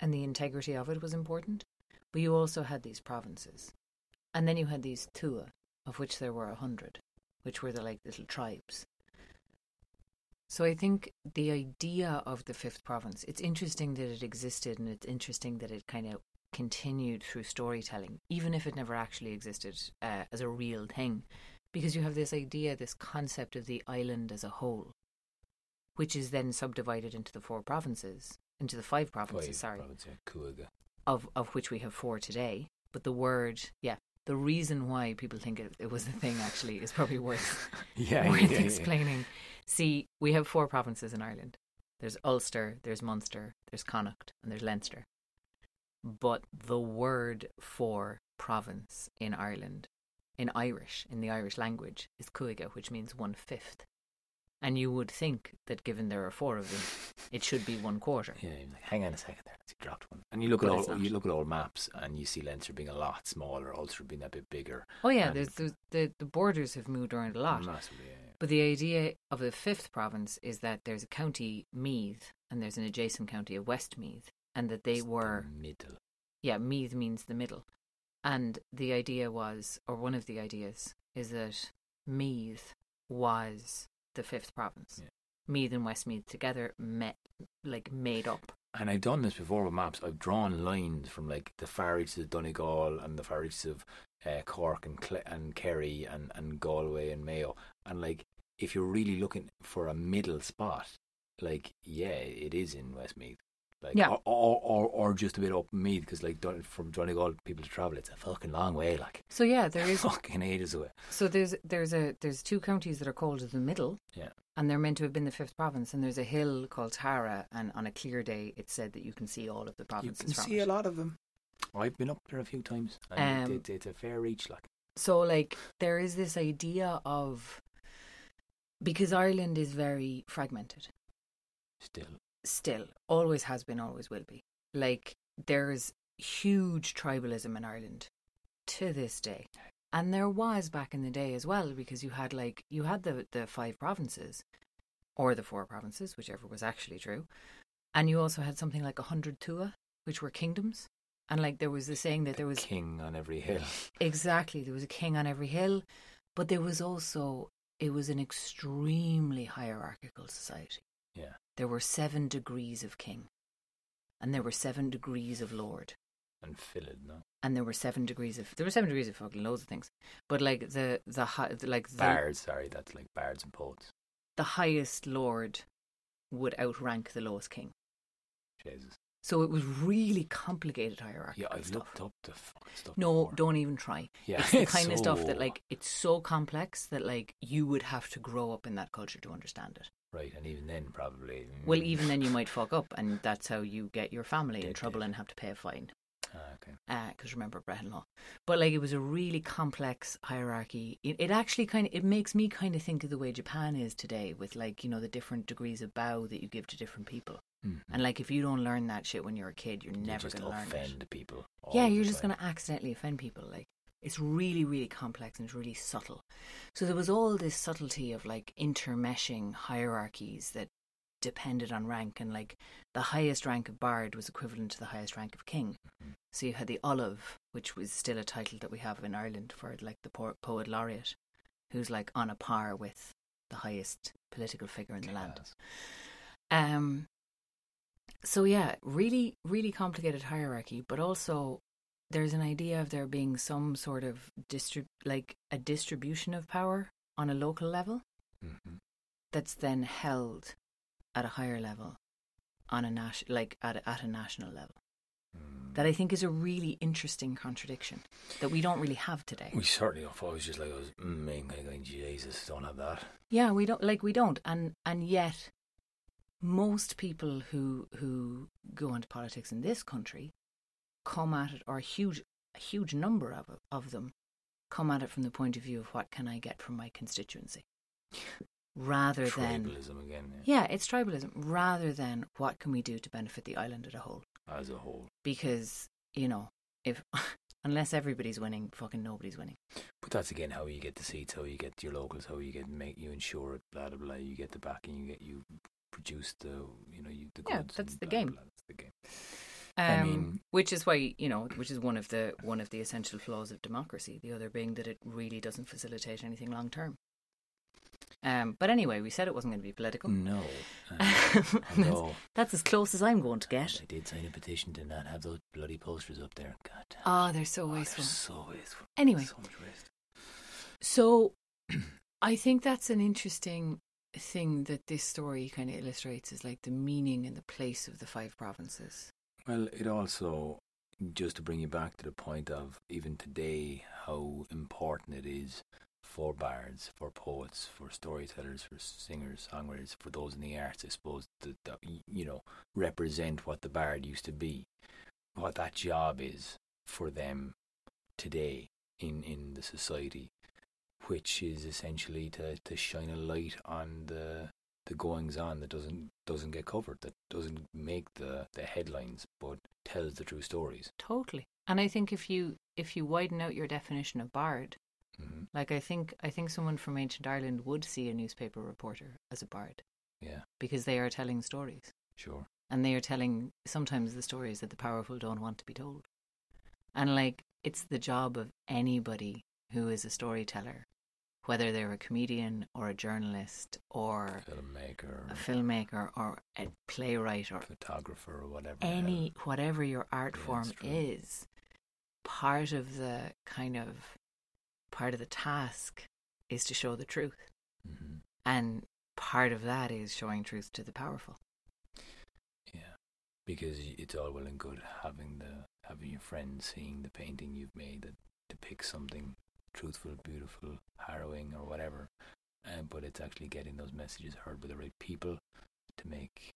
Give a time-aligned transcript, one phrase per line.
[0.00, 1.64] and the integrity of it was important,
[2.16, 3.72] but you also had these provinces,
[4.32, 5.52] and then you had these tua,
[5.86, 7.00] of which there were a hundred
[7.42, 8.86] which were the like little tribes.
[10.48, 14.88] So I think the idea of the fifth province, it's interesting that it existed and
[14.88, 16.22] it's interesting that it kind of
[16.54, 21.22] continued through storytelling, even if it never actually existed uh, as a real thing.
[21.70, 24.92] Because you have this idea, this concept of the island as a whole,
[25.96, 30.06] which is then subdivided into the four provinces, into the five provinces, five sorry province,
[30.08, 30.14] yeah.
[31.06, 32.68] Of of which we have four today.
[32.92, 36.78] But the word, yeah, the reason why people think it, it was a thing actually
[36.78, 38.64] is probably worth Yeah, worth yeah, yeah, yeah.
[38.64, 39.24] explaining.
[39.66, 41.56] See, we have four provinces in Ireland.
[42.00, 45.06] There's Ulster, there's Munster, there's Connacht, and there's Leinster.
[46.04, 49.88] But the word for province in Ireland,
[50.38, 53.84] in Irish, in the Irish language, is cúige, which means one fifth.
[54.62, 56.80] And you would think that given there are four of them,
[57.30, 58.34] it should be one quarter.
[58.40, 59.54] Yeah, you're like, hang on a second there.
[59.68, 60.22] He dropped one.
[60.32, 62.72] And you look But at all you look at all maps and you see Leinster
[62.72, 64.86] being a lot smaller, Ulster being a bit bigger.
[65.04, 67.64] Oh yeah, there's, there's the the borders have moved around a lot.
[67.64, 68.32] Massively, yeah, yeah.
[68.38, 72.78] But the idea of the fifth province is that there's a county Meath and there's
[72.78, 75.96] an adjacent county of Westmeath, and that they It's the were middle.
[76.42, 77.66] yeah Meath means the middle,
[78.24, 81.70] and the idea was, or one of the ideas is that
[82.06, 82.72] Meath
[83.08, 84.98] was the fifth province.
[85.00, 85.08] Yeah.
[85.48, 87.16] Meath and Westmeath together met
[87.64, 88.52] like made up.
[88.78, 90.00] And I've done this before with maps.
[90.04, 93.84] I've drawn lines from like the far reaches of Donegal and the far reaches of
[94.26, 97.54] uh, Cork and Cle- and Kerry and, and Galway and Mayo.
[97.86, 98.24] And like,
[98.58, 100.88] if you're really looking for a middle spot,
[101.40, 103.38] like yeah, it is in Westmeath.
[103.82, 104.08] Like, Yeah.
[104.08, 107.98] or, or, or, just a bit up me because like from Donegal people to travel,
[107.98, 108.96] it's a fucking long way.
[108.96, 110.88] Like So yeah, there is fucking ages away.
[111.10, 114.00] So there's there's a there's two counties that are called the middle.
[114.14, 114.30] Yeah.
[114.56, 115.92] And they're meant to have been the fifth province.
[115.92, 119.12] And there's a hill called Tara, and on a clear day, it's said that you
[119.12, 120.20] can see all of the provinces.
[120.30, 120.62] You can see it.
[120.62, 121.18] a lot of them.
[121.74, 124.48] I've been up there a few times, and Um, it, it's a fair reach.
[124.48, 124.64] Like
[124.96, 127.60] So like there is this idea of
[128.82, 130.88] because Ireland is very fragmented
[131.80, 132.06] still,
[132.46, 134.42] still, always has been, always will be.
[134.74, 138.08] Like there's huge tribalism in Ireland
[138.66, 139.46] to this day.
[139.92, 143.02] And there was back in the day as well, because you had like you had
[143.02, 144.44] the the five provinces,
[145.16, 147.26] or the four provinces, whichever was actually true,
[147.94, 150.88] and you also had something like a hundred tua, which were kingdoms,
[151.30, 153.62] and like there was the saying that there was a king on every hill.
[154.00, 155.82] exactly there was a king on every hill,
[156.34, 160.82] but there was also it was an extremely hierarchical society.
[161.16, 161.32] Yeah.
[161.56, 163.28] There were seven degrees of king,
[164.20, 165.94] and there were seven degrees of lord,
[166.42, 169.42] and filled, no and there were seven degrees of there were seven degrees of fucking
[169.42, 169.88] loads of things.
[170.28, 172.40] But like the the hi- the- like the, bards.
[172.40, 173.88] Sorry, that's like bards and poets.
[174.36, 175.60] the highest lord
[176.30, 177.70] would outrank the lowest king.
[178.62, 178.94] Jesus.
[179.22, 181.40] So it was really complicated hierarchy.
[181.42, 181.74] Yeah, I've stuff.
[181.82, 182.96] looked up the fucking stuff.
[182.96, 183.34] No, before.
[183.36, 184.08] don't even try.
[184.26, 187.82] Yeah, It's the kind of stuff that like it's so complex that like you would
[187.84, 189.88] have to grow up in that culture to understand it.
[190.12, 191.46] Right, and even then probably.
[191.66, 194.60] Well, mm, even then you might fuck up, and that's how you get your family
[194.60, 195.06] in Dead, trouble dead.
[195.06, 195.90] and have to pay a fine.
[196.34, 196.72] Ah, okay.
[197.16, 198.04] because remember Brehon law.
[198.46, 200.98] But like it was a really complex hierarchy.
[201.02, 203.76] It, it actually kind of it makes me kind of think of the way Japan
[203.76, 206.76] is today, with like you know the different degrees of bow that you give to
[206.76, 207.40] different people.
[207.66, 207.80] Mhm.
[207.92, 210.22] And like if you don't learn that shit when you're a kid, you're You never
[210.28, 210.68] just gonna learn it.
[210.68, 211.46] offend people.
[211.62, 212.30] all Yeah, the you're just time.
[212.30, 213.44] going to accidentally offend people.
[213.50, 213.66] Like
[214.06, 216.22] it's really, really complex and it's really subtle.
[216.76, 220.68] So there was all this subtlety of like intermeshing hierarchies that
[221.20, 222.56] depended on rank, and like
[222.94, 225.76] the highest rank of bard was equivalent to the highest rank of king.
[226.00, 226.12] Mhm.
[226.32, 227.18] So you had the ollamh,
[227.50, 230.68] which was still a title that we have in Ireland for like the po- poet
[230.68, 231.16] laureate,
[231.72, 233.12] who's like on a par with
[233.50, 235.40] the highest political figure in the land.
[236.52, 237.08] Um.
[238.22, 241.60] So yeah, really, really complicated hierarchy, but also
[242.10, 246.90] there's an idea of there being some sort of distrib like a distribution of power
[247.18, 248.02] on a local level
[248.44, 248.78] Mhm.
[249.32, 250.54] that's then held
[251.14, 251.96] at a higher level
[252.68, 254.74] on a nas- like at a, at a national level.
[255.36, 255.74] Mm.
[255.74, 258.02] That I think is a really interesting contradiction
[258.40, 259.50] that we don't really have today.
[259.54, 260.22] We certainly don't.
[260.22, 263.02] I was just like I was mm, going, Jesus, don't have that.
[263.28, 265.50] Yeah, we don't like we don't, and and yet
[266.40, 270.32] most people who who go into politics in this country
[271.06, 272.20] come at it, or a huge
[272.54, 274.12] a huge number of of them
[274.70, 276.90] come at it from the point of view of what can I get from my
[276.92, 277.62] constituency,
[278.74, 283.10] rather than Tribalism again, yeah, yeah, it's tribalism rather than what can we do to
[283.10, 284.22] benefit the island as a whole.
[284.48, 285.06] as a whole.
[285.24, 286.48] Because you know
[286.84, 287.02] if
[287.64, 289.56] unless everybody's winning, fucking nobody's winning.
[290.02, 292.52] But that's again how you get the seats, how you get your locals, how you
[292.52, 294.14] get make you insure it, blah blah blah.
[294.16, 295.42] You get the backing, you get you
[295.92, 297.74] produce the you know you the Yeah, goods.
[297.76, 298.28] that's the blah, game.
[298.32, 298.92] blah, that's the game.
[299.78, 302.70] Um, I mean- which is why you know, which is one of the one of
[302.70, 304.18] the essential flaws of democracy.
[304.22, 306.96] The other being that it really doesn't facilitate anything long term.
[308.22, 310.10] Um, but anyway, we said it wasn't going to be political.
[310.10, 310.40] No,
[310.90, 310.96] uh,
[311.76, 312.02] that's,
[312.34, 313.78] that's as close as I'm going to get.
[313.82, 316.56] I did sign a petition to not have those bloody posters up there.
[316.64, 317.00] God, damn.
[317.04, 318.04] Ah, they're so Oh, they're wasteful.
[318.04, 318.86] so wasteful.
[318.96, 319.90] Anyway, so much waste.
[320.80, 321.32] so
[322.22, 323.80] I think that's an interesting
[324.16, 327.98] thing that this story kind of illustrates is like the meaning and the place of
[327.98, 329.12] the five provinces.
[329.46, 330.58] Well, it also,
[331.14, 335.62] just to bring you back to the point of even today, how important it is
[336.02, 340.88] for bards, for poets, for storytellers, for singers, songwriters, for those in the arts, I
[340.88, 341.78] suppose, that, that
[342.12, 342.42] you know,
[342.74, 344.64] represent what the bard used to be,
[345.34, 346.56] what that job is
[346.86, 347.54] for them
[348.18, 348.66] today
[348.98, 350.28] in, in the society,
[351.06, 354.48] which is essentially to, to shine a light on the
[354.86, 359.58] the goings on that doesn't doesn't get covered, that doesn't make the, the headlines, but
[359.84, 360.90] tells the true stories.
[360.98, 361.44] Totally.
[361.68, 364.76] And I think if you if you widen out your definition of bard,
[365.20, 369.16] hmm Like I think I think someone from ancient Ireland would see a newspaper reporter
[369.32, 369.82] as a bard
[370.20, 372.46] Yeah, because they are telling stories sure.
[372.70, 376.04] and they are telling sometimes the stories that the powerful don't want to be told.
[376.94, 380.85] And like it's the job of anybody who is a storyteller,
[381.46, 387.60] whether they're a comedian or a journalist or Filmmaker, a filmmaker or a playwright or
[387.60, 388.78] photographer, or whatever.
[388.82, 391.46] any whatever your art Yeah, form is
[392.24, 394.18] part of the kind of
[394.90, 396.04] part of the task
[396.50, 397.36] is to show the truth.
[397.86, 398.84] Hmm and
[399.16, 401.36] part of that is showing truth to the powerful.
[402.72, 402.94] Yeah,
[403.44, 407.74] because it's all well and good having the having your friends seeing the painting you've
[407.74, 408.14] made that
[408.48, 409.34] depicts something
[409.76, 412.08] truthful, beautiful, harrowing, or whatever.
[412.66, 415.38] Uh, but it's actually getting those messages heard by the right people
[415.96, 416.52] to make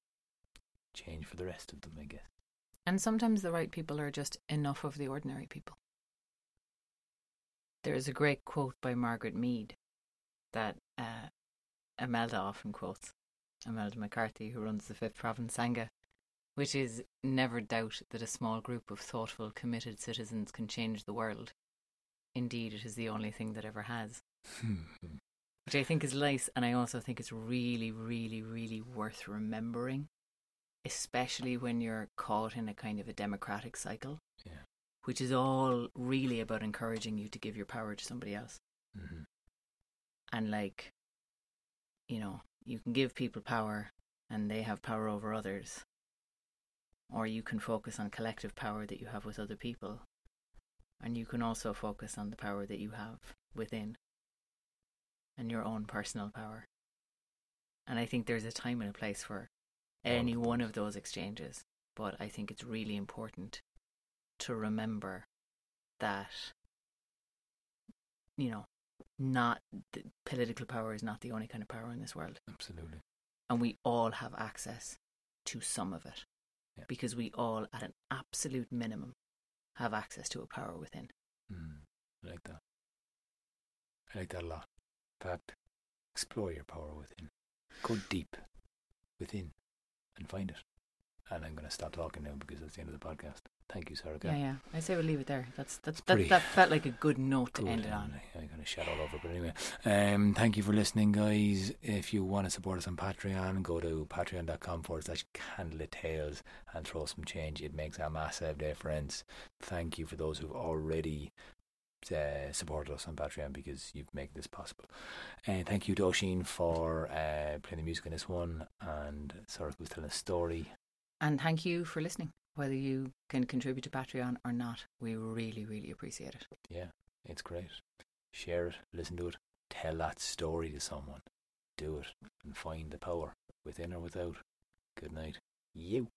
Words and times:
change 0.94 1.24
for 1.24 1.36
the 1.36 1.46
rest 1.46 1.72
of 1.72 1.80
them, 1.82 1.92
I 2.00 2.04
guess. 2.04 2.26
and 2.86 3.00
sometimes 3.00 3.42
the 3.42 3.52
right 3.52 3.70
people 3.70 4.00
are 4.00 4.10
just 4.10 4.38
enough 4.48 4.82
of 4.84 4.96
the 4.98 5.06
ordinary 5.06 5.46
people 5.46 5.76
there 7.84 7.94
is 7.94 8.08
a 8.08 8.12
great 8.12 8.44
quote 8.44 8.74
by 8.82 8.94
margaret 8.94 9.34
mead 9.34 9.74
that 10.52 10.76
uh, 10.98 11.28
Imelda 12.00 12.36
often 12.36 12.72
quotes 12.72 13.12
Imelda 13.66 13.98
McCarthy 13.98 14.50
who 14.50 14.60
runs 14.62 14.86
the 14.88 14.94
fifth 14.94 15.16
province 15.16 15.56
Sangha 15.56 15.88
which 16.54 16.74
is 16.74 17.02
never 17.22 17.60
doubt 17.60 18.02
that 18.10 18.22
a 18.22 18.26
small 18.26 18.60
group 18.60 18.90
of 18.90 18.98
thoughtful 19.00 19.50
committed 19.54 20.00
citizens 20.00 20.50
can 20.50 20.66
change 20.66 21.04
the 21.04 21.12
world 21.14 21.52
indeed 22.34 22.74
it 22.74 22.84
is 22.84 22.94
the 22.94 23.08
only 23.08 23.30
thing 23.30 23.52
that 23.54 23.64
ever 23.64 23.82
has 23.82 24.22
which 25.70 25.74
I 25.74 25.84
think 25.84 26.02
is 26.02 26.14
nice, 26.14 26.50
and 26.56 26.64
I 26.64 26.72
also 26.72 26.98
think 26.98 27.20
it's 27.20 27.30
really, 27.30 27.92
really, 27.92 28.42
really 28.42 28.80
worth 28.80 29.28
remembering, 29.28 30.08
especially 30.84 31.56
when 31.56 31.80
you're 31.80 32.08
caught 32.16 32.56
in 32.56 32.68
a 32.68 32.74
kind 32.74 32.98
of 32.98 33.08
a 33.08 33.12
democratic 33.12 33.76
cycle, 33.76 34.18
yeah. 34.44 34.64
which 35.04 35.20
is 35.20 35.30
all 35.30 35.86
really 35.94 36.40
about 36.40 36.64
encouraging 36.64 37.18
you 37.18 37.28
to 37.28 37.38
give 37.38 37.56
your 37.56 37.66
power 37.66 37.94
to 37.94 38.04
somebody 38.04 38.34
else. 38.34 38.58
hmm 38.96 39.22
And 40.32 40.50
like, 40.50 40.90
you 42.08 42.18
know, 42.18 42.40
you 42.64 42.80
can 42.80 42.92
give 42.92 43.14
people 43.14 43.42
power 43.42 43.92
and 44.28 44.50
they 44.50 44.62
have 44.62 44.82
power 44.82 45.08
over 45.08 45.32
others, 45.32 45.84
or 47.12 47.28
you 47.28 47.44
can 47.44 47.60
focus 47.60 48.00
on 48.00 48.10
collective 48.10 48.56
power 48.56 48.86
that 48.86 49.00
you 49.00 49.06
have 49.06 49.24
with 49.24 49.38
other 49.38 49.56
people, 49.56 50.00
and 51.02 51.16
you 51.16 51.26
can 51.26 51.42
also 51.42 51.72
focus 51.72 52.16
on 52.18 52.30
the 52.30 52.36
power 52.36 52.66
that 52.66 52.78
you 52.78 52.90
have 52.90 53.18
within 53.54 53.96
and 55.38 55.50
your 55.50 55.64
own 55.64 55.84
personal 55.84 56.30
power. 56.34 56.66
And 57.86 57.98
I 57.98 58.04
think 58.06 58.26
there's 58.26 58.44
a 58.44 58.52
time 58.52 58.80
and 58.80 58.90
a 58.90 58.98
place 58.98 59.22
for 59.22 59.48
any 60.04 60.36
one 60.36 60.60
of 60.60 60.72
those 60.72 60.96
exchanges, 60.96 61.64
but 61.96 62.14
I 62.20 62.28
think 62.28 62.50
it's 62.50 62.64
really 62.64 62.96
important 62.96 63.60
to 64.40 64.54
remember 64.54 65.24
that 65.98 66.30
you 68.38 68.50
know 68.50 68.64
not 69.18 69.60
the 69.92 70.02
political 70.24 70.64
power 70.64 70.94
is 70.94 71.02
not 71.02 71.20
the 71.20 71.30
only 71.30 71.46
kind 71.46 71.60
of 71.62 71.68
power 71.68 71.92
in 71.92 72.00
this 72.00 72.16
world 72.16 72.40
Absolutely. 72.48 72.98
and 73.50 73.60
we 73.60 73.76
all 73.84 74.10
have 74.12 74.34
access 74.38 74.96
to 75.44 75.60
some 75.60 75.92
of 75.92 76.06
it 76.06 76.24
Yeah. 76.78 76.84
because 76.88 77.14
we 77.14 77.30
all 77.34 77.66
at 77.72 77.82
an 77.82 77.92
absolute 78.10 78.72
minimum 78.72 79.12
have 79.74 79.94
access 79.94 80.28
to 80.30 80.42
a 80.42 80.46
power 80.46 80.76
within. 80.78 81.08
Mm, 81.52 81.80
I 82.24 82.30
like 82.30 82.42
that. 82.44 82.60
I 84.14 84.18
like 84.18 84.28
that 84.30 84.42
a 84.42 84.46
lot. 84.46 84.66
Fact, 85.20 85.52
explore 86.14 86.52
your 86.52 86.64
power 86.64 86.94
within. 86.96 87.28
Go 87.82 87.96
deep 88.08 88.36
within 89.18 89.52
and 90.16 90.28
find 90.28 90.50
it. 90.50 90.56
And 91.30 91.44
I'm 91.44 91.54
going 91.54 91.66
to 91.68 91.72
stop 91.72 91.92
talking 91.92 92.24
now 92.24 92.32
because 92.38 92.60
that's 92.60 92.74
the 92.74 92.80
end 92.80 92.90
of 92.92 92.98
the 92.98 93.06
podcast. 93.06 93.42
Thank 93.72 93.88
you, 93.88 93.94
Sarah. 93.94 94.18
Yeah, 94.24 94.36
yeah. 94.36 94.54
I 94.74 94.80
say 94.80 94.96
we'll 94.96 95.04
leave 95.04 95.20
it 95.20 95.26
there. 95.28 95.46
That's 95.56 95.76
that's 95.78 96.00
that, 96.02 96.28
that 96.28 96.42
felt 96.42 96.70
like 96.70 96.86
a 96.86 96.90
good 96.90 97.18
note 97.18 97.54
to 97.54 97.68
end 97.68 97.84
it 97.84 97.92
on. 97.92 98.12
I'm 98.34 98.48
going 98.48 98.58
to 98.58 98.66
shout 98.66 98.88
all 98.88 99.00
over, 99.00 99.16
but 99.22 99.30
anyway. 99.30 99.52
Um, 99.84 100.34
thank 100.34 100.56
you 100.56 100.64
for 100.64 100.72
listening, 100.72 101.12
guys. 101.12 101.72
If 101.80 102.12
you 102.12 102.24
want 102.24 102.46
to 102.46 102.50
support 102.50 102.78
us 102.78 102.88
on 102.88 102.96
Patreon, 102.96 103.62
go 103.62 103.78
to 103.78 104.06
patreon.com 104.10 104.82
forward 104.82 105.04
slash 105.04 105.24
candlelit 105.34 105.92
tales 105.92 106.42
and 106.74 106.84
throw 106.84 107.06
some 107.06 107.24
change. 107.24 107.62
It 107.62 107.72
makes 107.72 107.98
a 107.98 108.10
massive 108.10 108.58
difference. 108.58 109.22
Thank 109.60 109.98
you 109.98 110.06
for 110.06 110.16
those 110.16 110.38
who've 110.38 110.50
already 110.50 111.30
uh, 112.10 112.50
supported 112.52 112.92
us 112.92 113.06
on 113.06 113.14
Patreon 113.14 113.52
because 113.52 113.90
you've 113.94 114.12
made 114.14 114.30
this 114.34 114.46
possible. 114.46 114.86
And 115.46 115.66
thank 115.66 115.86
you 115.86 115.94
to 115.96 116.02
Oshin 116.04 116.44
for 116.46 117.08
uh, 117.10 117.58
playing 117.62 117.76
the 117.76 117.82
music 117.82 118.06
in 118.06 118.12
this 118.12 118.28
one 118.28 118.66
and 118.80 119.34
Sarah 119.46 119.72
was 119.78 119.88
telling 119.90 120.08
a 120.08 120.12
story. 120.12 120.72
And 121.20 121.40
thank 121.40 121.64
you 121.64 121.84
for 121.84 122.00
listening. 122.00 122.32
Whether 122.54 122.74
you 122.74 123.12
can 123.28 123.44
contribute 123.44 123.82
to 123.82 123.90
Patreon 123.90 124.36
or 124.44 124.52
not, 124.52 124.84
we 125.00 125.14
really, 125.16 125.64
really 125.64 125.90
appreciate 125.90 126.34
it. 126.34 126.46
Yeah, 126.68 126.86
it's 127.24 127.42
great. 127.42 127.70
Share 128.32 128.68
it, 128.68 128.74
listen 128.92 129.16
to 129.18 129.28
it, 129.28 129.36
tell 129.68 129.96
that 129.96 130.20
story 130.20 130.70
to 130.70 130.80
someone. 130.80 131.22
Do 131.76 131.98
it 131.98 132.06
and 132.44 132.56
find 132.56 132.90
the 132.90 132.98
power 132.98 133.34
within 133.64 133.92
or 133.92 134.00
without. 134.00 134.36
Good 134.98 135.12
night. 135.12 135.38
You. 135.74 136.08